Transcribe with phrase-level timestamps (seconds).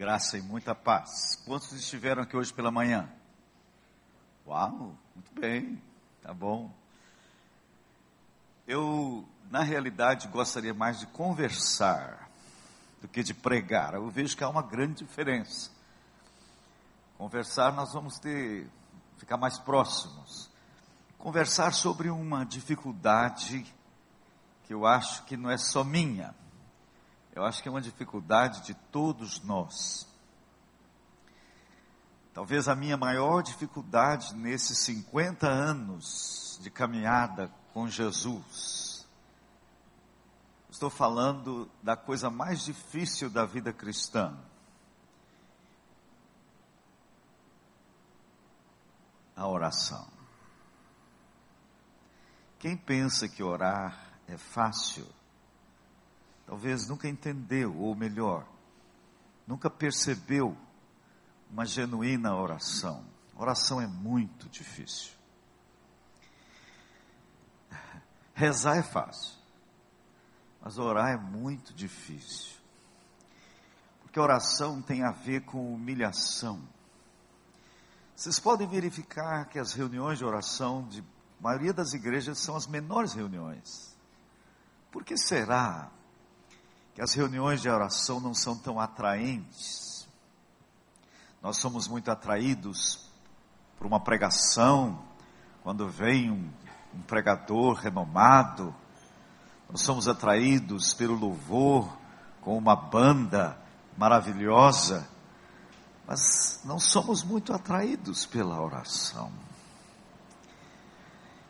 [0.00, 1.36] Graça e muita paz.
[1.44, 3.06] Quantos estiveram aqui hoje pela manhã?
[4.46, 5.78] Uau, muito bem,
[6.22, 6.72] tá bom.
[8.66, 12.30] Eu, na realidade, gostaria mais de conversar
[13.02, 13.92] do que de pregar.
[13.92, 15.70] Eu vejo que há uma grande diferença.
[17.18, 18.70] Conversar, nós vamos ter,
[19.18, 20.50] ficar mais próximos.
[21.18, 23.66] Conversar sobre uma dificuldade
[24.64, 26.34] que eu acho que não é só minha
[27.40, 30.06] eu acho que é uma dificuldade de todos nós.
[32.34, 39.08] Talvez a minha maior dificuldade nesses 50 anos de caminhada com Jesus.
[40.70, 44.38] Estou falando da coisa mais difícil da vida cristã.
[49.34, 50.06] A oração.
[52.58, 53.98] Quem pensa que orar
[54.28, 55.06] é fácil,
[56.50, 58.44] talvez nunca entendeu, ou melhor,
[59.46, 60.58] nunca percebeu
[61.48, 63.04] uma genuína oração.
[63.36, 65.12] Oração é muito difícil.
[68.34, 69.38] Rezar é fácil,
[70.60, 72.56] mas orar é muito difícil.
[74.02, 76.60] Porque oração tem a ver com humilhação.
[78.16, 81.04] Vocês podem verificar que as reuniões de oração de
[81.40, 83.96] maioria das igrejas são as menores reuniões.
[84.90, 85.92] Por que será?
[87.00, 90.06] Que as reuniões de oração não são tão atraentes.
[91.40, 93.08] Nós somos muito atraídos
[93.78, 95.02] por uma pregação,
[95.62, 96.50] quando vem um,
[96.94, 98.74] um pregador renomado,
[99.70, 101.90] nós somos atraídos pelo louvor
[102.42, 103.56] com uma banda
[103.96, 105.08] maravilhosa,
[106.06, 109.32] mas não somos muito atraídos pela oração.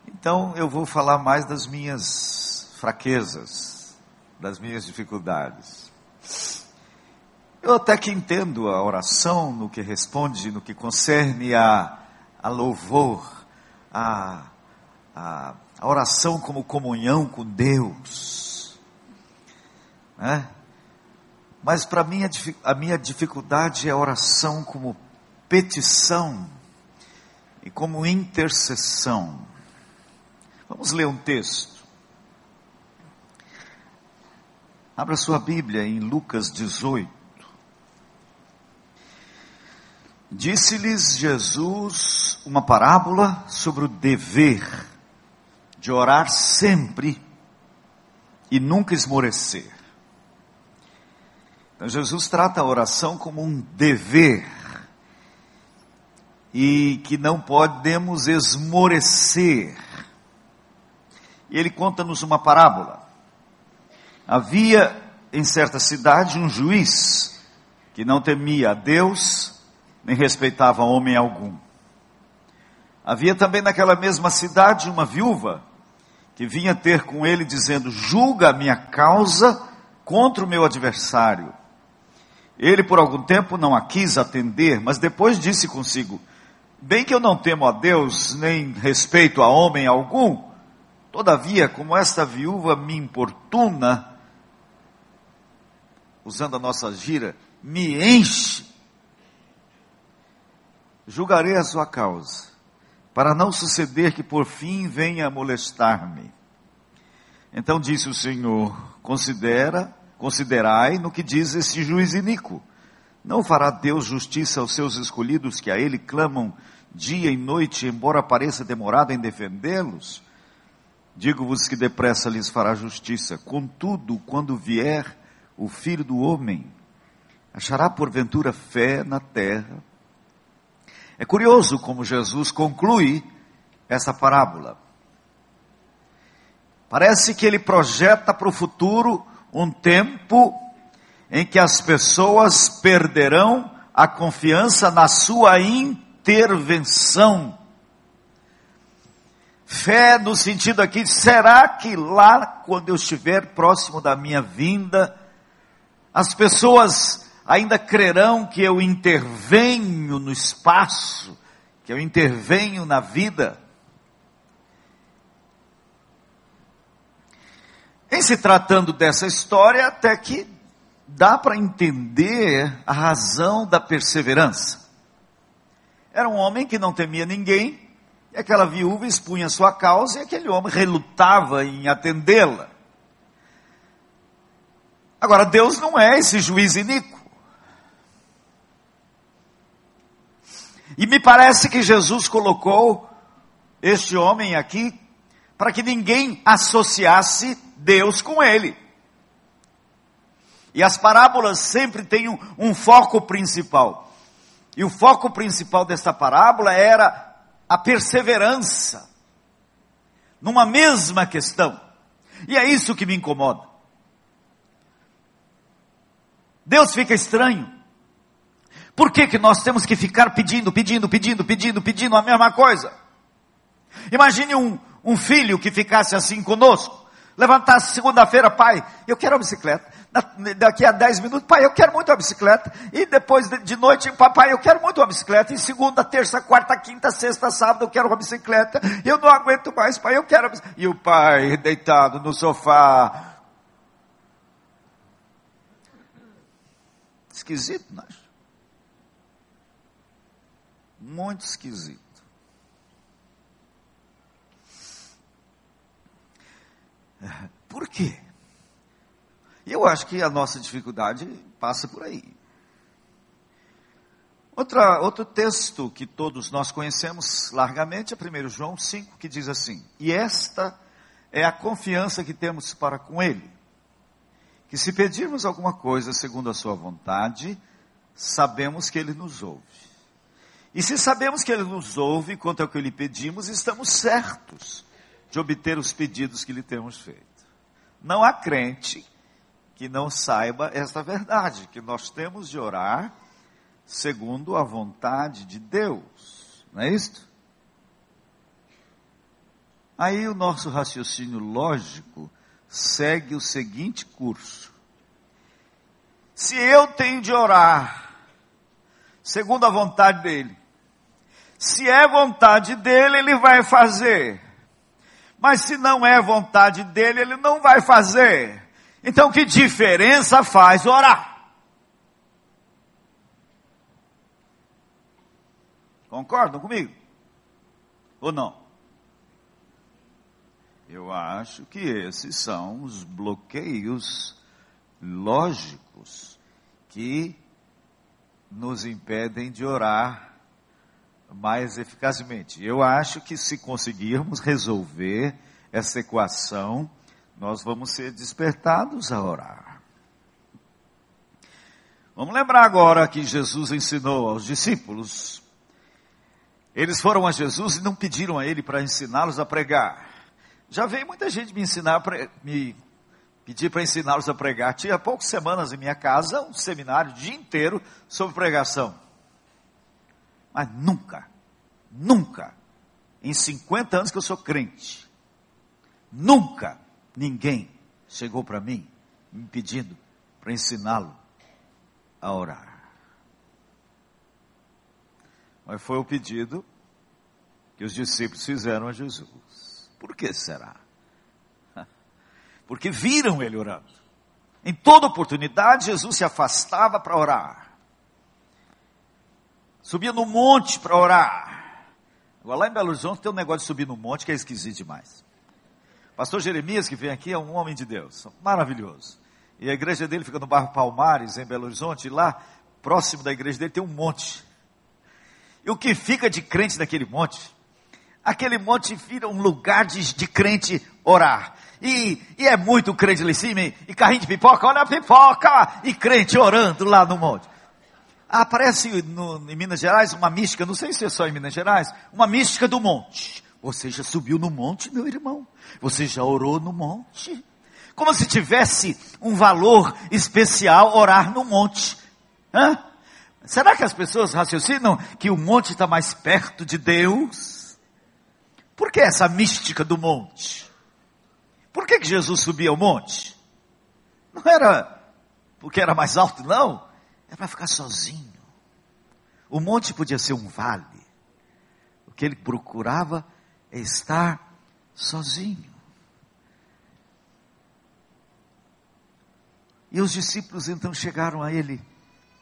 [0.07, 3.80] Então eu vou falar mais das minhas fraquezas,
[4.41, 5.91] das minhas dificuldades.
[7.61, 11.99] Eu até que entendo a oração no que responde, no que concerne a,
[12.41, 13.45] a louvor,
[13.93, 14.47] a,
[15.15, 18.79] a, a oração como comunhão com Deus.
[20.17, 20.47] Né?
[21.63, 22.21] Mas para mim
[22.63, 24.97] a minha dificuldade é a oração como
[25.47, 26.49] petição
[27.61, 29.45] e como intercessão.
[30.67, 31.80] Vamos ler um texto.
[35.01, 37.09] Abra sua Bíblia em Lucas 18.
[40.31, 44.61] Disse-lhes Jesus uma parábola sobre o dever
[45.79, 47.19] de orar sempre
[48.51, 49.73] e nunca esmorecer.
[51.75, 54.47] Então Jesus trata a oração como um dever
[56.53, 59.75] e que não podemos esmorecer.
[61.49, 63.00] E ele conta-nos uma parábola.
[64.31, 64.95] Havia
[65.33, 67.37] em certa cidade um juiz
[67.93, 69.61] que não temia a Deus
[70.05, 71.53] nem respeitava homem algum.
[73.03, 75.61] Havia também naquela mesma cidade uma viúva
[76.33, 79.67] que vinha ter com ele dizendo: Julga a minha causa
[80.05, 81.53] contra o meu adversário.
[82.57, 86.21] Ele por algum tempo não a quis atender, mas depois disse consigo:
[86.81, 90.41] Bem que eu não temo a Deus, nem respeito a homem algum,
[91.11, 94.10] todavia, como esta viúva me importuna,
[96.23, 98.65] usando a nossa gira, me enche,
[101.07, 102.49] julgarei a sua causa,
[103.13, 106.31] para não suceder que por fim venha molestar-me.
[107.53, 112.63] Então disse o Senhor: Considera, considerai no que diz esse juiz iníquo.
[113.23, 116.53] Não fará Deus justiça aos seus escolhidos que a Ele clamam
[116.93, 120.23] dia e noite, embora pareça demorado em defendê-los?
[121.15, 123.37] Digo-vos que depressa lhes fará justiça.
[123.37, 125.20] Contudo, quando vier
[125.63, 126.65] o filho do homem,
[127.53, 129.77] achará porventura fé na terra?
[131.19, 133.23] É curioso como Jesus conclui
[133.87, 134.75] essa parábola.
[136.89, 139.23] Parece que ele projeta para o futuro
[139.53, 140.59] um tempo
[141.29, 147.55] em que as pessoas perderão a confiança na sua intervenção.
[149.67, 155.20] Fé no sentido aqui, será que lá, quando eu estiver próximo da minha vinda,
[156.13, 161.37] as pessoas ainda crerão que eu intervenho no espaço,
[161.83, 163.59] que eu intervenho na vida.
[168.11, 170.45] Em se tratando dessa história, até que
[171.07, 174.89] dá para entender a razão da perseverança.
[176.13, 177.89] Era um homem que não temia ninguém,
[178.33, 182.69] e aquela viúva expunha sua causa, e aquele homem relutava em atendê-la.
[185.21, 187.21] Agora, Deus não é esse juiz iníquo.
[190.97, 193.07] E me parece que Jesus colocou
[193.81, 194.99] este homem aqui
[195.57, 198.75] para que ninguém associasse Deus com ele.
[200.73, 204.11] E as parábolas sempre têm um, um foco principal.
[204.75, 207.35] E o foco principal desta parábola era
[207.69, 209.07] a perseverança
[210.41, 211.79] numa mesma questão.
[212.47, 213.70] E é isso que me incomoda.
[216.71, 217.69] Deus fica estranho.
[218.95, 222.93] Por que, que nós temos que ficar pedindo, pedindo, pedindo, pedindo, pedindo a mesma coisa?
[224.09, 227.05] Imagine um, um filho que ficasse assim conosco.
[227.35, 229.85] Levantasse segunda-feira, pai, eu quero a bicicleta.
[230.55, 232.71] daqui a 10 minutos, pai, eu quero muito a bicicleta.
[232.93, 235.53] E depois de, noite, papai, eu quero muito a bicicleta.
[235.53, 238.79] E segunda, terça, quarta, quinta, sexta, sábado, eu quero uma bicicleta.
[239.03, 240.79] Eu não aguento mais, pai, eu quero a bicicleta.
[240.79, 243.30] E o pai, deitado no sofá.
[247.41, 248.07] Esquisito, não é?
[250.99, 251.99] Muito esquisito.
[257.67, 258.19] Por quê?
[259.65, 261.25] Eu acho que a nossa dificuldade
[261.59, 262.23] passa por aí.
[264.55, 269.83] Outra, outro texto que todos nós conhecemos largamente é 1 João 5, que diz assim:
[269.99, 270.79] E esta
[271.31, 273.50] é a confiança que temos para com Ele,
[274.71, 277.61] que se pedirmos alguma coisa segundo a Sua vontade,
[278.15, 279.61] sabemos que Ele nos ouve.
[280.73, 284.85] E se sabemos que Ele nos ouve quanto ao que lhe pedimos, estamos certos
[285.29, 287.45] de obter os pedidos que lhe temos feito.
[288.01, 289.05] Não há crente
[289.75, 293.13] que não saiba esta verdade, que nós temos de orar
[293.85, 296.65] segundo a vontade de Deus.
[296.71, 297.27] Não é isto?
[299.97, 302.31] Aí o nosso raciocínio lógico
[302.71, 304.73] segue o seguinte curso.
[306.33, 308.13] Se eu tenho de orar
[309.21, 310.57] segundo a vontade dele,
[311.59, 314.41] se é vontade dele, ele vai fazer.
[315.37, 318.63] Mas se não é vontade dele, ele não vai fazer.
[319.03, 321.51] Então que diferença faz orar?
[326.09, 326.93] Concordam comigo?
[328.21, 328.60] Ou não?
[330.93, 334.37] Eu acho que esses são os bloqueios
[335.01, 336.37] lógicos
[336.89, 337.33] que
[338.51, 340.33] nos impedem de orar
[341.31, 342.61] mais eficazmente.
[342.61, 345.33] Eu acho que se conseguirmos resolver
[345.71, 346.91] essa equação,
[347.37, 349.81] nós vamos ser despertados a orar.
[352.13, 355.41] Vamos lembrar agora que Jesus ensinou aos discípulos.
[356.75, 360.10] Eles foram a Jesus e não pediram a ele para ensiná-los a pregar.
[360.71, 362.01] Já veio muita gente me ensinar,
[362.41, 362.73] me
[363.43, 364.73] pedir para ensiná-los a pregar.
[364.73, 368.97] Tinha poucas semanas em minha casa um seminário o dia inteiro sobre pregação.
[370.53, 371.29] Mas nunca,
[371.91, 372.55] nunca,
[373.21, 375.11] em 50 anos que eu sou crente,
[376.09, 376.79] nunca
[377.17, 377.69] ninguém
[378.07, 378.89] chegou para mim
[379.29, 379.97] me pedindo
[380.39, 381.13] para ensiná-lo
[382.21, 382.93] a orar.
[385.65, 386.63] Mas foi o pedido
[387.75, 389.50] que os discípulos fizeram a Jesus.
[390.01, 390.75] Por que será?
[392.67, 393.89] Porque viram ele orando.
[394.65, 397.71] Em toda oportunidade, Jesus se afastava para orar
[399.81, 401.83] subia no monte para orar.
[402.41, 404.77] Agora lá em Belo Horizonte tem um negócio de subir no monte que é esquisito
[404.77, 405.23] demais.
[406.15, 409.19] Pastor Jeremias, que vem aqui, é um homem de Deus, maravilhoso.
[409.59, 412.41] E a igreja dele fica no bairro Palmares, em Belo Horizonte, e lá,
[412.81, 414.43] próximo da igreja dele, tem um monte.
[415.63, 417.53] E o que fica de crente naquele monte?
[418.23, 421.55] Aquele monte vira um lugar de, de crente orar.
[421.81, 425.81] E, e, é muito crente lá em cima, e, carrinho de pipoca, olha a pipoca,
[425.83, 427.49] e crente orando lá no monte.
[428.29, 431.91] Aparece no, em Minas Gerais uma mística, não sei se é só em Minas Gerais,
[432.13, 433.43] uma mística do monte.
[433.63, 435.45] Você já subiu no monte, meu irmão?
[435.81, 437.43] Você já orou no monte?
[437.95, 441.97] Como se tivesse um valor especial orar no monte.
[442.53, 442.77] Hã?
[443.45, 447.60] Será que as pessoas raciocinam que o monte está mais perto de Deus?
[448.75, 450.69] Por que essa mística do monte?
[451.71, 453.37] Por que, que Jesus subia ao monte?
[454.33, 455.01] Não era
[455.59, 456.87] porque era mais alto, não.
[457.29, 458.41] É para ficar sozinho.
[459.49, 460.85] O monte podia ser um vale.
[462.07, 463.25] O que ele procurava
[463.71, 464.57] é estar
[464.95, 465.71] sozinho.
[469.91, 471.81] E os discípulos então chegaram a ele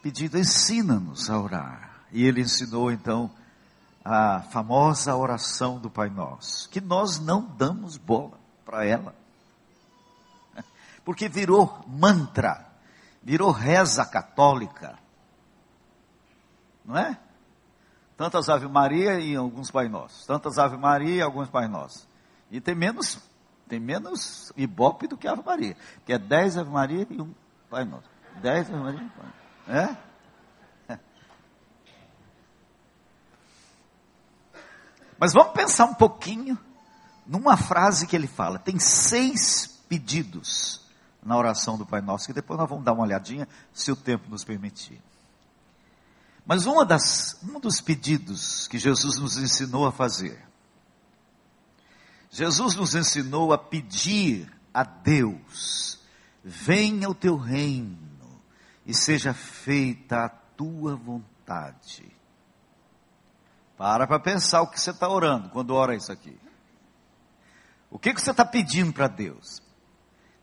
[0.02, 2.04] pedindo: ensina-nos a orar.
[2.10, 3.30] E ele ensinou então
[4.04, 9.14] a famosa oração do Pai Nosso, que nós não damos bola para ela,
[11.04, 12.70] porque virou mantra
[13.22, 14.98] virou reza católica.
[16.84, 17.18] Não é?
[18.16, 20.26] Tantas Ave Maria e alguns Pai Nossos.
[20.26, 22.06] Tantas Ave Maria e alguns Pai Nossos.
[22.50, 23.18] E tem menos,
[23.68, 25.76] tem menos ibope do que Ave Maria.
[26.04, 27.32] Que é dez Ave Maria e um
[27.68, 28.08] Pai Nosso.
[28.42, 29.94] Dez Ave Maria e um Pai Nosso.
[29.94, 30.09] É?
[35.20, 36.58] Mas vamos pensar um pouquinho
[37.26, 38.58] numa frase que ele fala.
[38.58, 40.80] Tem seis pedidos
[41.22, 44.30] na oração do Pai Nosso, que depois nós vamos dar uma olhadinha, se o tempo
[44.30, 44.98] nos permitir.
[46.46, 50.42] Mas uma das, um dos pedidos que Jesus nos ensinou a fazer,
[52.30, 56.00] Jesus nos ensinou a pedir a Deus,
[56.42, 57.98] venha o teu reino
[58.86, 62.19] e seja feita a tua vontade
[63.80, 66.38] para para pensar o que você está orando quando ora isso aqui.
[67.90, 69.62] O que, que você está pedindo para Deus?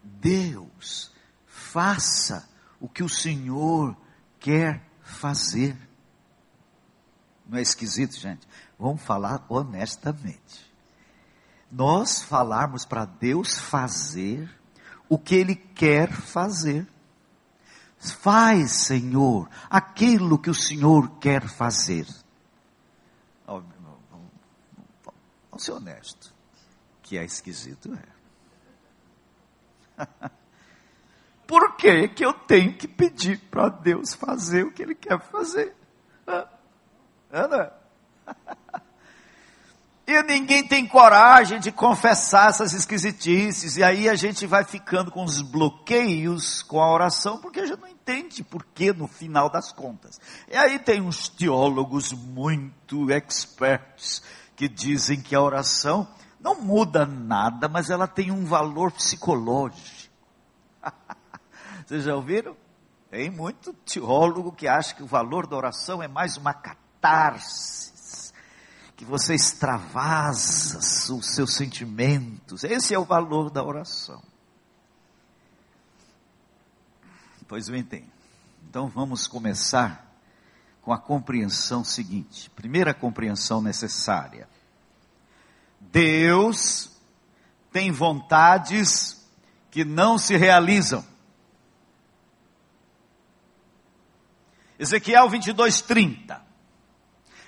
[0.01, 1.12] Deus,
[1.46, 3.96] faça o que o Senhor
[4.39, 5.77] quer fazer.
[7.46, 8.48] Não é esquisito, gente?
[8.79, 10.74] Vamos falar honestamente.
[11.72, 14.50] Nós falarmos para Deus fazer
[15.08, 16.88] o que Ele quer fazer.
[18.00, 22.08] Faz, Senhor, aquilo que o Senhor quer fazer.
[23.48, 24.01] Oh, vamos,
[25.57, 26.33] vamos ser honesto.
[27.01, 27.97] Que é esquisito,
[29.97, 30.05] é.
[31.47, 35.75] Por que, que eu tenho que pedir para Deus fazer o que Ele quer fazer?
[37.31, 37.73] Ana?
[40.09, 45.21] E ninguém tem coragem de confessar essas esquisitices, e aí a gente vai ficando com
[45.21, 49.73] os bloqueios com a oração, porque a gente não entende por que no final das
[49.73, 50.17] contas.
[50.49, 54.23] E aí tem uns teólogos muito experts
[54.57, 56.05] que dizem que a oração
[56.39, 60.11] não muda nada, mas ela tem um valor psicológico.
[61.85, 62.57] Vocês já ouviram?
[63.09, 67.87] Tem muito teólogo que acha que o valor da oração é mais uma catarse
[68.97, 70.79] que você extravasa
[71.13, 72.63] os seus sentimentos.
[72.63, 74.21] Esse é o valor da oração.
[77.47, 78.11] Pois bem, tem.
[78.67, 80.06] Então vamos começar
[80.88, 82.50] com a compreensão seguinte.
[82.51, 84.48] Primeira compreensão necessária.
[85.82, 86.89] Deus
[87.74, 89.27] tem vontades
[89.70, 91.06] que não se realizam.
[94.79, 96.41] Ezequiel 22, 30.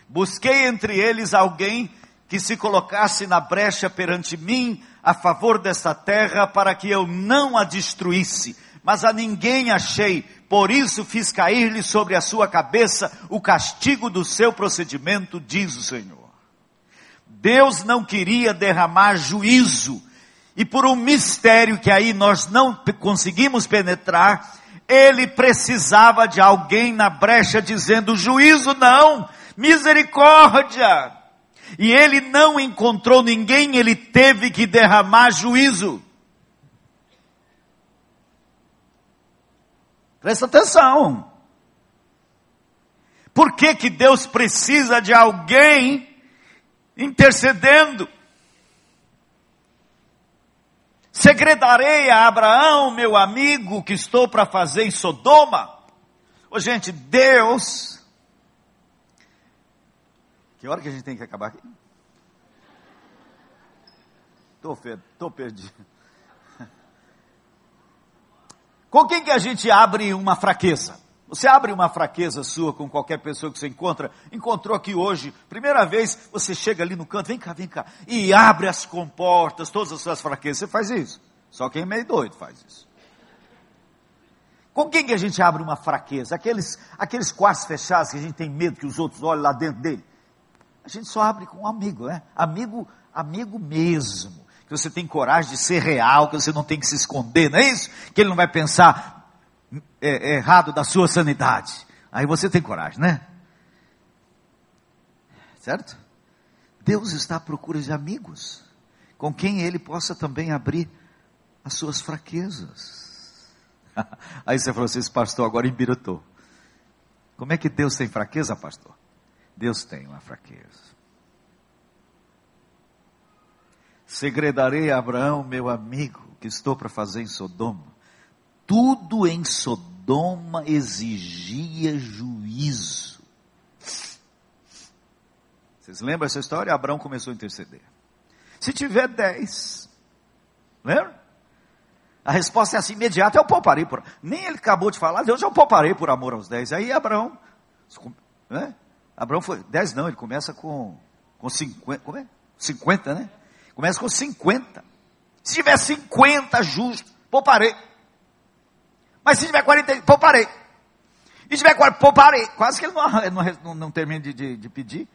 [0.09, 1.89] Busquei entre eles alguém
[2.27, 7.57] que se colocasse na brecha perante mim a favor desta terra para que eu não
[7.57, 8.57] a destruísse.
[8.83, 14.23] Mas a ninguém achei, por isso fiz cair-lhe sobre a sua cabeça o castigo do
[14.23, 16.29] seu procedimento, diz o Senhor.
[17.27, 20.01] Deus não queria derramar juízo,
[20.55, 24.59] e por um mistério que aí nós não conseguimos penetrar,
[24.89, 31.13] ele precisava de alguém na brecha dizendo: juízo não, misericórdia.
[31.77, 36.03] E ele não encontrou ninguém, ele teve que derramar juízo.
[40.19, 41.31] Presta atenção.
[43.33, 46.21] Por que, que Deus precisa de alguém
[46.97, 48.07] intercedendo?
[51.11, 55.77] Segredarei a Abraão, meu amigo, que estou para fazer em Sodoma.
[56.49, 57.99] Ô, gente, Deus
[60.59, 61.59] que hora que a gente tem que acabar aqui?
[64.57, 65.85] Estou perdido.
[68.89, 70.99] Com quem que a gente abre uma fraqueza?
[71.27, 75.85] Você abre uma fraqueza sua com qualquer pessoa que você encontra, encontrou aqui hoje, primeira
[75.85, 79.93] vez, você chega ali no canto, vem cá, vem cá, e abre as comportas, todas
[79.93, 81.21] as suas fraquezas, você faz isso.
[81.51, 82.87] Só quem é meio doido faz isso.
[84.73, 86.33] Com quem que a gente abre uma fraqueza?
[86.33, 89.81] Aqueles, aqueles quartos fechados que a gente tem medo que os outros olhem lá dentro
[89.81, 90.03] dele.
[90.83, 92.23] A gente só abre com um amigo, né?
[92.35, 94.47] Amigo, amigo mesmo.
[94.69, 97.57] Que você tem coragem de ser real, que você não tem que se esconder, não
[97.57, 97.89] é isso?
[98.13, 99.33] Que ele não vai pensar
[99.99, 101.87] é, é, errado da sua sanidade.
[102.11, 103.27] Aí você tem coragem, né?
[105.59, 105.97] Certo?
[106.81, 108.63] Deus está à procura de amigos
[109.17, 110.87] com quem ele possa também abrir
[111.63, 113.49] as suas fraquezas.
[114.45, 116.23] Aí você falou assim, pastor, agora embirutou.
[117.35, 118.95] Como é que Deus tem fraqueza, pastor?
[119.57, 120.88] Deus tem uma fraqueza.
[124.09, 127.93] Segredarei a Abraão, meu amigo, que estou para fazer em Sodoma.
[128.65, 133.21] Tudo em Sodoma exigia juízo.
[135.79, 136.73] Vocês lembram essa história?
[136.73, 137.81] Abraão começou a interceder.
[138.59, 139.87] Se tiver dez,
[140.83, 141.21] lembra?
[142.25, 144.03] A resposta é assim imediata, eu pouparei por.
[144.23, 146.73] Nem ele acabou de falar, Deus, eu pouparei por amor aos dez.
[146.73, 147.37] Aí Abraão,
[148.49, 148.73] né?
[149.15, 150.97] Abraão foi, 10 não, ele começa com,
[151.37, 152.25] com 50, como é?
[152.57, 153.29] 50, né?
[153.79, 154.83] Começa com 50.
[155.41, 157.73] Se tiver 50 justo, pouparei.
[159.23, 160.45] Mas se tiver 40, pouparei.
[161.49, 162.45] E se tiver 40, pouparei.
[162.57, 165.07] Quase que ele não, não, não termina de, de, de pedir.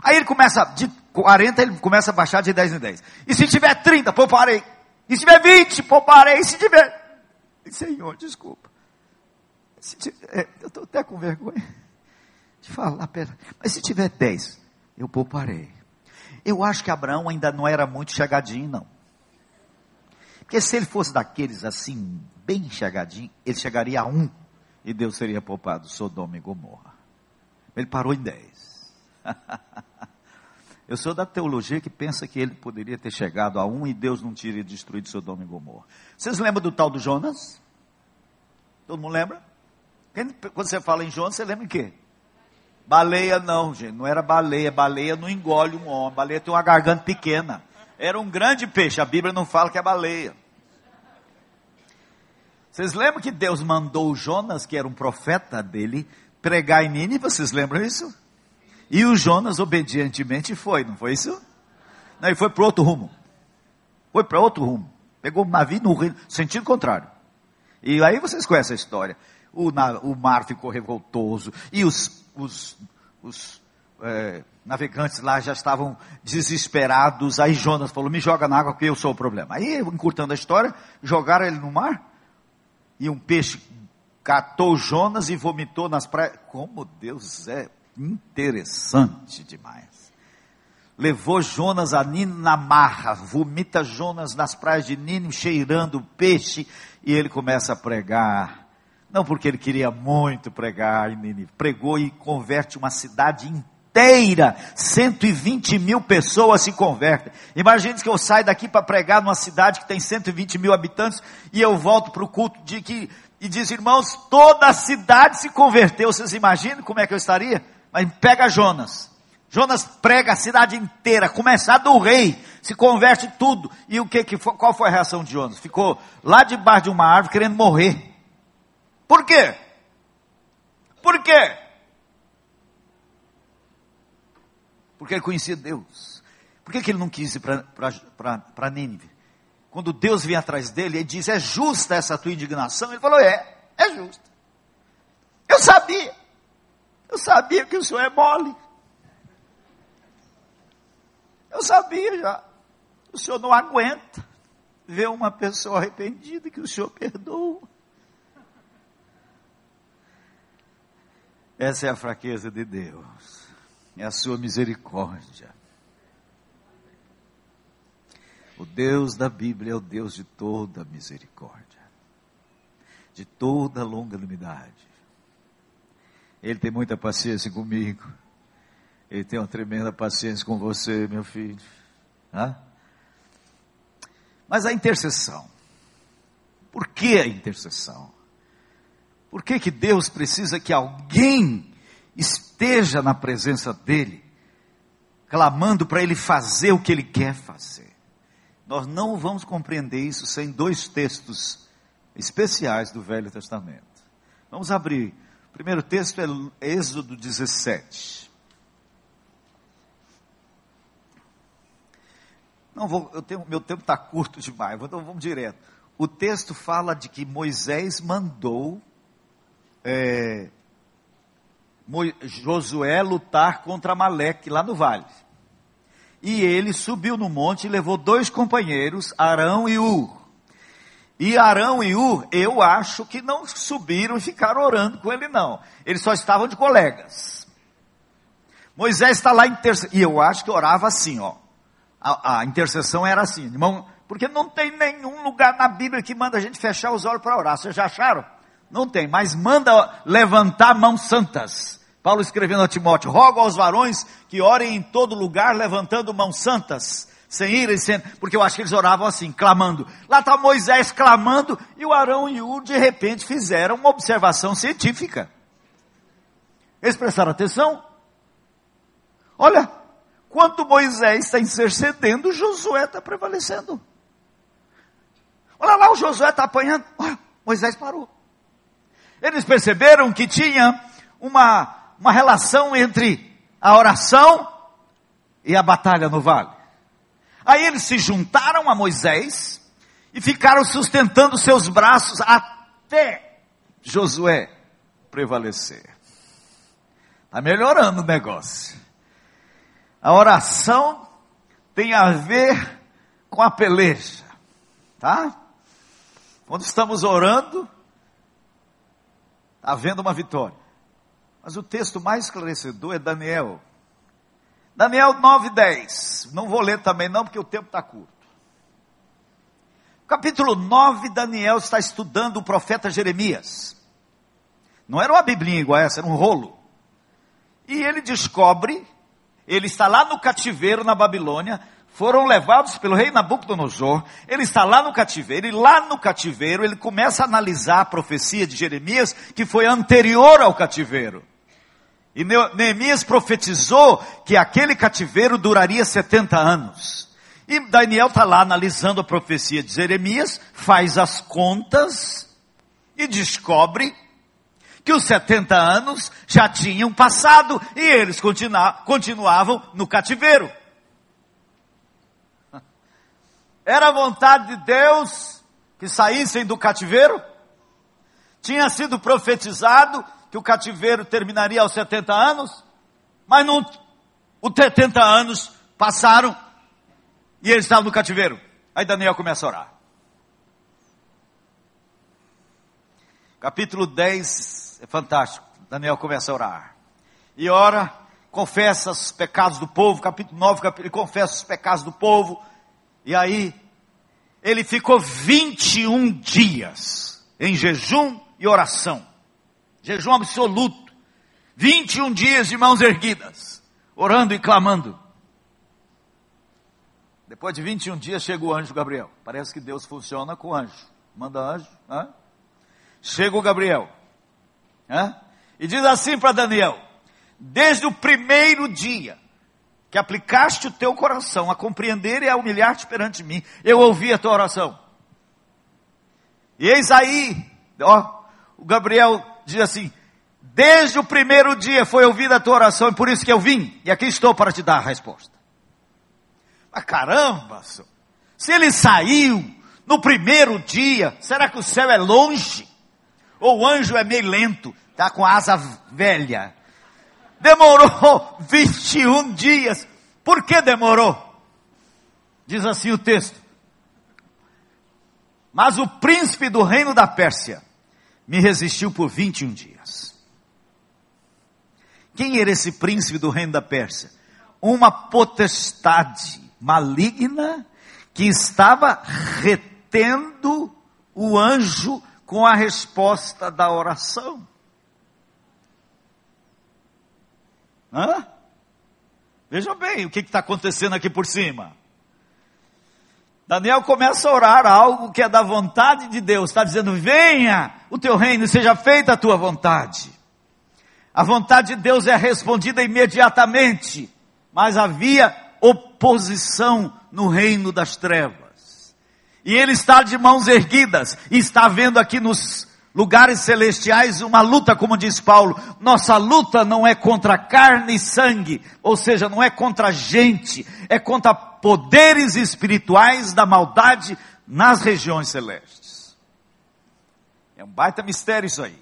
[0.00, 3.02] Aí ele começa, de 40 ele começa a baixar de 10 em 10.
[3.26, 4.62] E se tiver 30, pouparei.
[5.08, 6.38] E se tiver 20, pouparei.
[6.38, 7.20] E se tiver...
[7.68, 8.70] Senhor, desculpa.
[9.80, 11.66] Se tiver, é, eu estou até com vergonha
[12.60, 13.36] de falar, pera.
[13.60, 14.60] Mas se tiver 10,
[14.96, 15.68] eu pouparei.
[16.44, 18.86] Eu acho que Abraão ainda não era muito chegadinho, não.
[20.40, 24.28] Porque se ele fosse daqueles assim, bem chegadinho, ele chegaria a um
[24.84, 26.94] e Deus seria poupado Sodoma e Gomorra.
[27.74, 28.94] Ele parou em 10.
[30.86, 34.20] Eu sou da teologia que pensa que ele poderia ter chegado a um e Deus
[34.20, 35.86] não teria destruído Sodoma e Gomorra.
[36.16, 37.60] Vocês lembram do tal do Jonas?
[38.86, 39.42] Todo mundo lembra?
[40.52, 41.94] Quando você fala em Jonas, você lembra em quê?
[42.86, 44.70] Baleia não, gente, não era baleia.
[44.70, 46.14] Baleia não engole um homem.
[46.14, 47.62] Baleia tem uma garganta pequena.
[47.98, 49.00] Era um grande peixe.
[49.00, 50.34] A Bíblia não fala que é baleia.
[52.70, 56.08] Vocês lembram que Deus mandou Jonas, que era um profeta dele,
[56.42, 57.22] pregar em Nínive?
[57.22, 58.12] Vocês lembram isso?
[58.90, 61.40] E o Jonas obedientemente foi, não foi isso?
[62.20, 63.10] Não, ele foi para outro rumo.
[64.12, 64.92] Foi para outro rumo.
[65.22, 65.96] Pegou o navio no
[66.28, 67.08] sentido contrário.
[67.82, 69.16] E aí vocês conhecem a história.
[69.52, 71.52] O, o mar ficou revoltoso.
[71.72, 72.76] E os, os,
[73.22, 73.62] os
[74.02, 77.38] é, navegantes lá já estavam desesperados.
[77.38, 79.54] Aí Jonas falou: Me joga na água porque eu sou o problema.
[79.56, 82.12] Aí, encurtando a história, jogaram ele no mar.
[82.98, 83.60] E um peixe
[84.22, 86.38] catou Jonas e vomitou nas praias.
[86.48, 90.12] Como Deus é interessante demais.
[90.96, 96.68] Levou Jonas a Nínive na marra, vomita Jonas nas praias de Nínive, cheirando peixe,
[97.02, 98.63] e ele começa a pregar.
[99.14, 104.56] Não porque ele queria muito pregar em Nínive, pregou e converte uma cidade inteira.
[104.74, 107.32] 120 mil pessoas se convertem.
[107.54, 111.60] Imagine que eu saio daqui para pregar numa cidade que tem 120 mil habitantes e
[111.62, 113.08] eu volto para o culto de que
[113.40, 116.12] e diz, irmãos, toda a cidade se converteu.
[116.12, 117.64] Vocês imaginam como é que eu estaria?
[117.92, 119.08] Mas pega Jonas.
[119.48, 123.70] Jonas prega a cidade inteira, começar do rei, se converte tudo.
[123.88, 125.60] E o que, que qual foi a reação de Jonas?
[125.60, 128.13] Ficou lá debaixo de uma árvore querendo morrer.
[129.14, 129.56] Por quê?
[131.00, 131.56] Por quê?
[134.98, 136.20] Porque ele conhecia Deus.
[136.64, 139.08] Por que, que ele não quis ir para Nínive?
[139.70, 142.90] Quando Deus vem atrás dele, ele diz: É justa essa tua indignação?
[142.90, 144.24] Ele falou: É, é justa.
[145.48, 146.12] Eu sabia.
[147.08, 148.52] Eu sabia que o senhor é mole.
[151.52, 152.44] Eu sabia já.
[153.12, 154.26] O senhor não aguenta
[154.88, 157.73] ver uma pessoa arrependida que o senhor perdoa.
[161.58, 163.48] Essa é a fraqueza de Deus.
[163.96, 165.54] É a sua misericórdia.
[168.56, 171.80] O Deus da Bíblia é o Deus de toda misericórdia,
[173.12, 174.72] de toda longanimidade.
[176.42, 178.04] Ele tem muita paciência comigo.
[179.10, 181.62] Ele tem uma tremenda paciência com você, meu filho.
[182.32, 182.56] Hã?
[184.48, 185.48] Mas a intercessão.
[186.70, 188.12] Por que a intercessão?
[189.34, 191.68] Por que, que Deus precisa que alguém
[192.14, 194.24] esteja na presença dEle,
[195.28, 197.92] clamando para Ele fazer o que Ele quer fazer?
[198.64, 201.68] Nós não vamos compreender isso sem dois textos
[202.14, 203.82] especiais do Velho Testamento.
[204.52, 205.12] Vamos abrir
[205.48, 206.26] o primeiro texto é
[206.68, 208.30] Êxodo 17.
[212.72, 215.58] Não vou, eu tenho, meu tempo está curto demais, então vamos direto.
[215.98, 218.80] O texto fala de que Moisés mandou
[219.84, 220.48] é,
[222.22, 225.04] Josué lutar contra Maleque lá no vale.
[226.22, 230.24] E ele subiu no monte e levou dois companheiros, Arão e Ur.
[231.20, 235.60] E Arão e Ur, eu acho que não subiram e ficaram orando com ele, não.
[235.84, 237.46] Eles só estavam de colegas.
[238.76, 239.96] Moisés está lá intercedendo.
[239.96, 241.34] E eu acho que orava assim, ó.
[242.00, 246.38] A, a, intercessão era assim, irmão, porque não tem nenhum lugar na Bíblia que manda
[246.38, 247.56] a gente fechar os olhos para orar.
[247.56, 248.24] Vocês já acharam?
[248.70, 251.80] Não tem, mas manda levantar mãos santas.
[252.02, 257.08] Paulo escrevendo a Timóteo: rogo aos varões que orem em todo lugar, levantando mãos santas
[257.34, 259.86] sem ira e sem, porque eu acho que eles oravam assim, clamando.
[260.08, 265.28] Lá está Moisés clamando e o Arão e o de repente fizeram uma observação científica.
[266.80, 267.84] Eles prestaram atenção?
[269.36, 269.70] Olha,
[270.28, 273.80] quanto Moisés está intercedendo, Josué está prevalecendo.
[275.58, 276.84] Olha lá, o Josué está apanhando.
[276.98, 278.08] Olha, Moisés parou.
[279.24, 280.78] Eles perceberam que tinha
[281.18, 284.46] uma, uma relação entre a oração
[285.42, 286.50] e a batalha no vale.
[287.42, 289.62] Aí eles se juntaram a Moisés
[290.12, 293.38] e ficaram sustentando seus braços até
[293.80, 294.50] Josué
[295.10, 295.88] prevalecer.
[297.24, 298.78] Está melhorando o negócio.
[300.02, 301.08] A oração
[301.74, 302.78] tem a ver
[303.30, 304.22] com a peleja,
[305.00, 305.34] tá?
[306.46, 307.66] Quando estamos orando,
[309.64, 310.56] havendo uma vitória.
[311.42, 313.60] Mas o texto mais esclarecedor é Daniel.
[314.76, 316.30] Daniel 9, 10.
[316.32, 318.12] Não vou ler também não, porque o tempo está curto.
[320.06, 323.76] Capítulo 9, Daniel está estudando o profeta Jeremias.
[324.86, 326.58] Não era uma biblinha igual essa, era um rolo.
[327.66, 328.86] E ele descobre,
[329.46, 331.60] ele está lá no cativeiro na Babilônia,
[331.94, 336.74] foram levados pelo rei Nabucodonosor, ele está lá no cativeiro, e lá no cativeiro ele
[336.74, 341.22] começa a analisar a profecia de Jeremias, que foi anterior ao cativeiro.
[342.14, 347.08] E Neemias profetizou que aquele cativeiro duraria 70 anos.
[347.46, 352.28] E Daniel está lá analisando a profecia de Jeremias, faz as contas
[352.96, 353.94] e descobre
[354.84, 358.20] que os 70 anos já tinham passado e eles
[358.84, 360.50] continuavam no cativeiro.
[363.64, 365.42] Era a vontade de Deus
[365.78, 367.22] que saíssem do cativeiro?
[368.42, 372.64] Tinha sido profetizado que o cativeiro terminaria aos 70 anos,
[373.26, 373.64] mas não,
[374.42, 376.36] os 70 anos passaram
[377.42, 378.38] e eles estavam no cativeiro.
[378.74, 379.72] Aí Daniel começa a orar.
[383.40, 385.46] Capítulo 10 é fantástico.
[385.70, 386.76] Daniel começa a orar.
[387.36, 387.92] E ora,
[388.30, 390.02] confessa os pecados do povo.
[390.02, 392.42] Capítulo 9, ele confessa os pecados do povo
[393.04, 393.54] e aí,
[394.42, 399.06] ele ficou 21 dias em jejum e oração.
[399.82, 400.92] Jejum absoluto.
[401.56, 403.62] 21 dias de mãos erguidas,
[403.94, 404.98] orando e clamando.
[407.28, 409.10] Depois de 21 dias chega o anjo Gabriel.
[409.24, 410.74] Parece que Deus funciona com anjo.
[411.14, 411.68] Manda anjo.
[411.88, 412.08] Hã?
[413.00, 413.88] Chega o Gabriel.
[414.88, 415.14] Hã?
[415.60, 416.78] E diz assim para Daniel:
[417.38, 419.18] Desde o primeiro dia
[419.94, 424.18] que aplicaste o teu coração a compreender e a humilhar-te perante mim, eu ouvi a
[424.18, 424.76] tua oração.
[426.58, 427.48] E eis aí,
[427.80, 428.24] ó,
[428.58, 429.92] o Gabriel diz assim,
[430.42, 433.80] desde o primeiro dia foi ouvida a tua oração, e por isso que eu vim,
[433.84, 435.30] e aqui estou para te dar a resposta.
[436.72, 437.62] Mas caramba,
[438.36, 439.48] se ele saiu
[439.86, 442.68] no primeiro dia, será que o céu é longe?
[443.38, 445.56] Ou o anjo é meio lento, está com asa
[445.92, 446.52] velha?
[447.44, 449.86] Demorou 21 dias.
[450.24, 451.14] Por que demorou?
[452.46, 453.38] Diz assim o texto.
[455.52, 457.62] Mas o príncipe do reino da Pérsia
[458.26, 460.14] me resistiu por 21 dias.
[462.16, 464.10] Quem era esse príncipe do reino da Pérsia?
[464.60, 467.66] Uma potestade maligna
[468.14, 469.02] que estava
[469.42, 470.74] retendo
[471.14, 474.48] o anjo com a resposta da oração.
[477.94, 478.26] Hã?
[479.48, 481.76] Veja bem o que está acontecendo aqui por cima.
[483.46, 487.96] Daniel começa a orar algo que é da vontade de Deus, está dizendo: venha o
[487.96, 490.10] teu reino, seja feita a tua vontade.
[491.12, 494.12] A vontade de Deus é respondida imediatamente,
[494.52, 498.94] mas havia oposição no reino das trevas.
[499.44, 504.96] E ele está de mãos erguidas, está vendo aqui nos lugares celestiais, uma luta, como
[504.96, 505.58] diz Paulo.
[505.80, 510.98] Nossa luta não é contra carne e sangue, ou seja, não é contra gente, é
[510.98, 516.16] contra poderes espirituais da maldade nas regiões celestes.
[517.56, 518.78] É um baita mistério isso aí.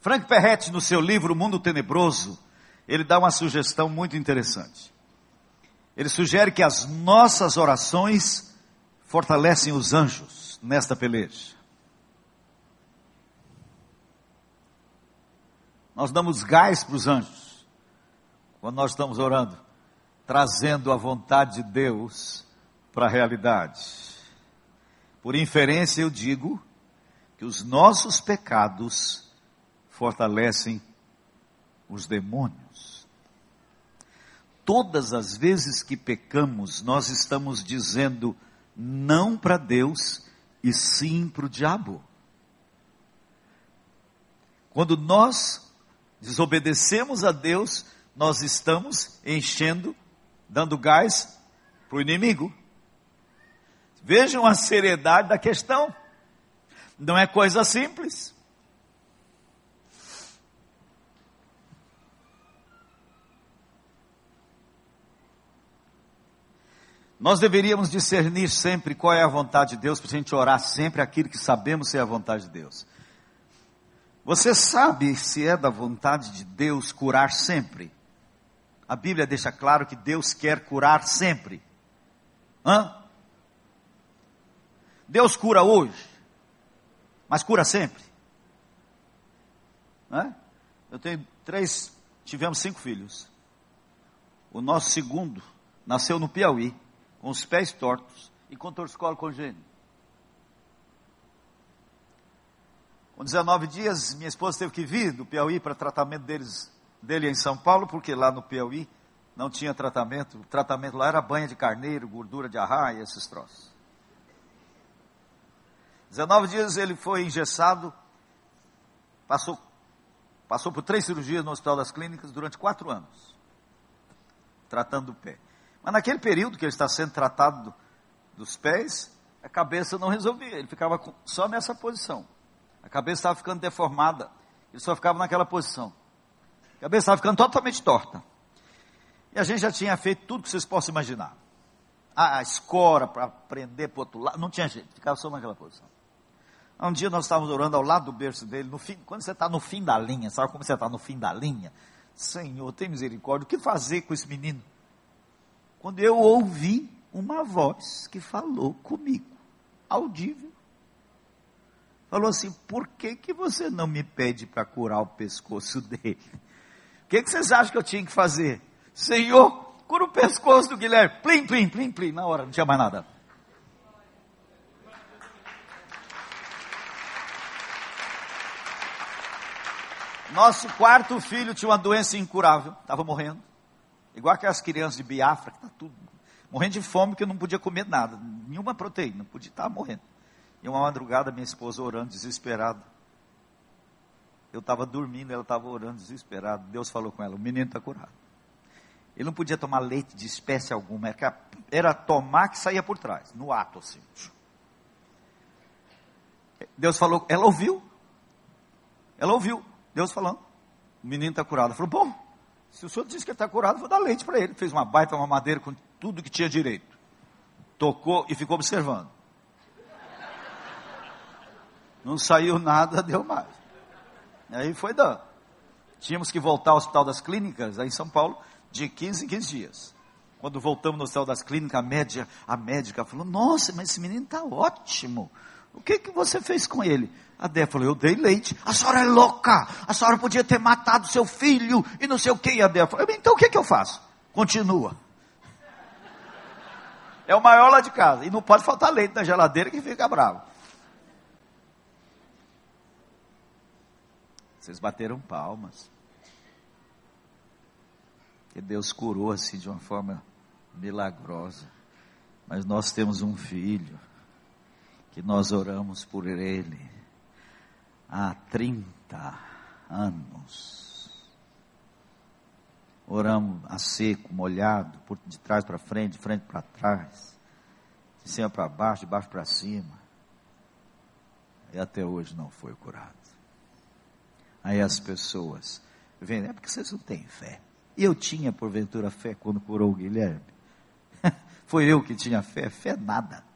[0.00, 2.38] Frank Perret, no seu livro O Mundo Tenebroso,
[2.88, 4.92] ele dá uma sugestão muito interessante.
[5.94, 8.49] Ele sugere que as nossas orações
[9.10, 11.56] fortalecem os anjos nesta peleja.
[15.96, 17.66] Nós damos gás para os anjos
[18.60, 19.58] quando nós estamos orando,
[20.24, 22.46] trazendo a vontade de Deus
[22.92, 23.84] para a realidade.
[25.20, 26.62] Por inferência, eu digo
[27.36, 29.28] que os nossos pecados
[29.88, 30.80] fortalecem
[31.88, 33.08] os demônios.
[34.64, 38.36] Todas as vezes que pecamos, nós estamos dizendo
[38.82, 40.26] não para Deus
[40.64, 42.02] e sim para o diabo.
[44.70, 45.70] Quando nós
[46.18, 47.84] desobedecemos a Deus,
[48.16, 49.94] nós estamos enchendo,
[50.48, 51.38] dando gás
[51.90, 52.50] para o inimigo.
[54.02, 55.94] Vejam a seriedade da questão.
[56.98, 58.34] Não é coisa simples.
[67.20, 71.02] Nós deveríamos discernir sempre qual é a vontade de Deus, para a gente orar sempre
[71.02, 72.86] aquilo que sabemos ser a vontade de Deus.
[74.24, 77.92] Você sabe se é da vontade de Deus curar sempre?
[78.88, 81.62] A Bíblia deixa claro que Deus quer curar sempre.
[82.64, 82.96] Hã?
[85.06, 86.08] Deus cura hoje,
[87.28, 88.02] mas cura sempre.
[90.08, 90.34] Né?
[90.90, 91.92] Eu tenho três,
[92.24, 93.28] tivemos cinco filhos.
[94.50, 95.42] O nosso segundo
[95.86, 96.74] nasceu no Piauí
[97.20, 99.70] com os pés tortos e com torcicolo congênito.
[103.14, 107.34] Com 19 dias, minha esposa teve que vir do Piauí para tratamento deles, dele em
[107.34, 108.88] São Paulo, porque lá no Piauí
[109.36, 110.38] não tinha tratamento.
[110.38, 113.70] O tratamento lá era banha de carneiro, gordura de arraia, esses troços.
[116.08, 117.92] 19 dias ele foi engessado,
[119.28, 119.58] passou,
[120.48, 123.34] passou por três cirurgias no Hospital das Clínicas durante quatro anos,
[124.68, 125.38] tratando do pé.
[125.82, 127.74] Mas naquele período que ele está sendo tratado
[128.36, 129.10] dos pés,
[129.42, 132.26] a cabeça não resolvia, ele ficava só nessa posição.
[132.82, 134.30] A cabeça estava ficando deformada,
[134.72, 135.92] ele só ficava naquela posição.
[136.76, 138.22] A cabeça estava ficando totalmente torta.
[139.32, 141.36] E a gente já tinha feito tudo que vocês possam imaginar.
[142.14, 145.86] A, escora para prender para o outro lado, não tinha jeito, ficava só naquela posição.
[146.78, 149.48] Um dia nós estávamos orando ao lado do berço dele, no fim, quando você está
[149.48, 151.72] no fim da linha, sabe como você está no fim da linha?
[152.14, 154.62] Senhor, tem misericórdia, o que fazer com esse menino?
[155.80, 159.26] Quando eu ouvi uma voz que falou comigo,
[159.88, 160.52] audível.
[162.08, 166.18] Falou assim: por que, que você não me pede para curar o pescoço dele?
[167.04, 168.60] O que, que vocês acham que eu tinha que fazer?
[168.94, 169.50] Senhor,
[169.88, 171.16] cura o pescoço do Guilherme.
[171.22, 172.12] Plim, plim, plim, plim.
[172.12, 173.06] Na hora, não tinha mais nada.
[180.32, 183.49] Nosso quarto filho tinha uma doença incurável, estava morrendo.
[184.14, 185.94] Igual aquelas crianças de Biafra, que está tudo
[186.50, 190.02] morrendo de fome, que não podia comer nada, nenhuma proteína, não podia estar morrendo.
[190.62, 192.82] E uma madrugada, minha esposa orando, desesperada.
[194.52, 196.64] Eu estava dormindo, ela estava orando, desesperada.
[196.68, 198.10] Deus falou com ela: o menino está curado.
[199.16, 203.32] Ele não podia tomar leite de espécie alguma, era, era tomar que saía por trás,
[203.34, 204.00] no ato assim.
[206.76, 207.82] Deus falou, ela ouviu.
[209.18, 210.38] Ela ouviu, Deus falando.
[211.02, 211.66] O menino está curado.
[211.66, 212.29] Ela falou, bom,
[212.70, 214.54] se o senhor disse que ele está curado, vou dar leite para ele.
[214.54, 216.98] Fez uma baita, uma madeira com tudo que tinha direito.
[217.78, 219.08] Tocou e ficou observando.
[222.04, 223.48] Não saiu nada, deu mais.
[224.50, 225.20] Aí foi dando.
[226.00, 228.38] Tínhamos que voltar ao Hospital das Clínicas, aí em São Paulo,
[228.70, 229.94] de 15 em 15 dias.
[230.38, 234.24] Quando voltamos no Hospital das Clínicas, a, média, a médica falou, nossa, mas esse menino
[234.24, 235.30] está ótimo.
[235.72, 237.10] O que, que você fez com ele?
[237.38, 238.56] A Dé falou, eu dei leite.
[238.64, 239.66] A senhora é louca.
[239.86, 242.52] A senhora podia ter matado seu filho e não sei o que.
[242.52, 244.02] E a Dé falou, então o que, que eu faço?
[244.32, 244.94] Continua.
[247.26, 248.26] É o maior lá de casa.
[248.26, 250.42] E não pode faltar leite na geladeira que fica bravo.
[254.60, 255.90] Vocês bateram palmas.
[258.52, 260.22] Que Deus curou assim de uma forma
[260.74, 261.66] milagrosa.
[262.46, 263.98] Mas nós temos um filho
[265.20, 266.80] que nós oramos por ele
[268.08, 269.38] há 30
[269.90, 271.28] anos.
[273.06, 277.38] Oramos a seco, molhado, por de trás para frente, de frente para trás,
[278.24, 280.00] de cima para baixo, de baixo para cima.
[281.74, 283.12] E até hoje não foi curado.
[284.64, 285.82] Aí as pessoas
[286.18, 287.60] vêm, é porque vocês não têm fé.
[287.94, 290.40] Eu tinha, porventura, fé quando curou o Guilherme.
[291.66, 293.49] foi eu que tinha fé, fé nada.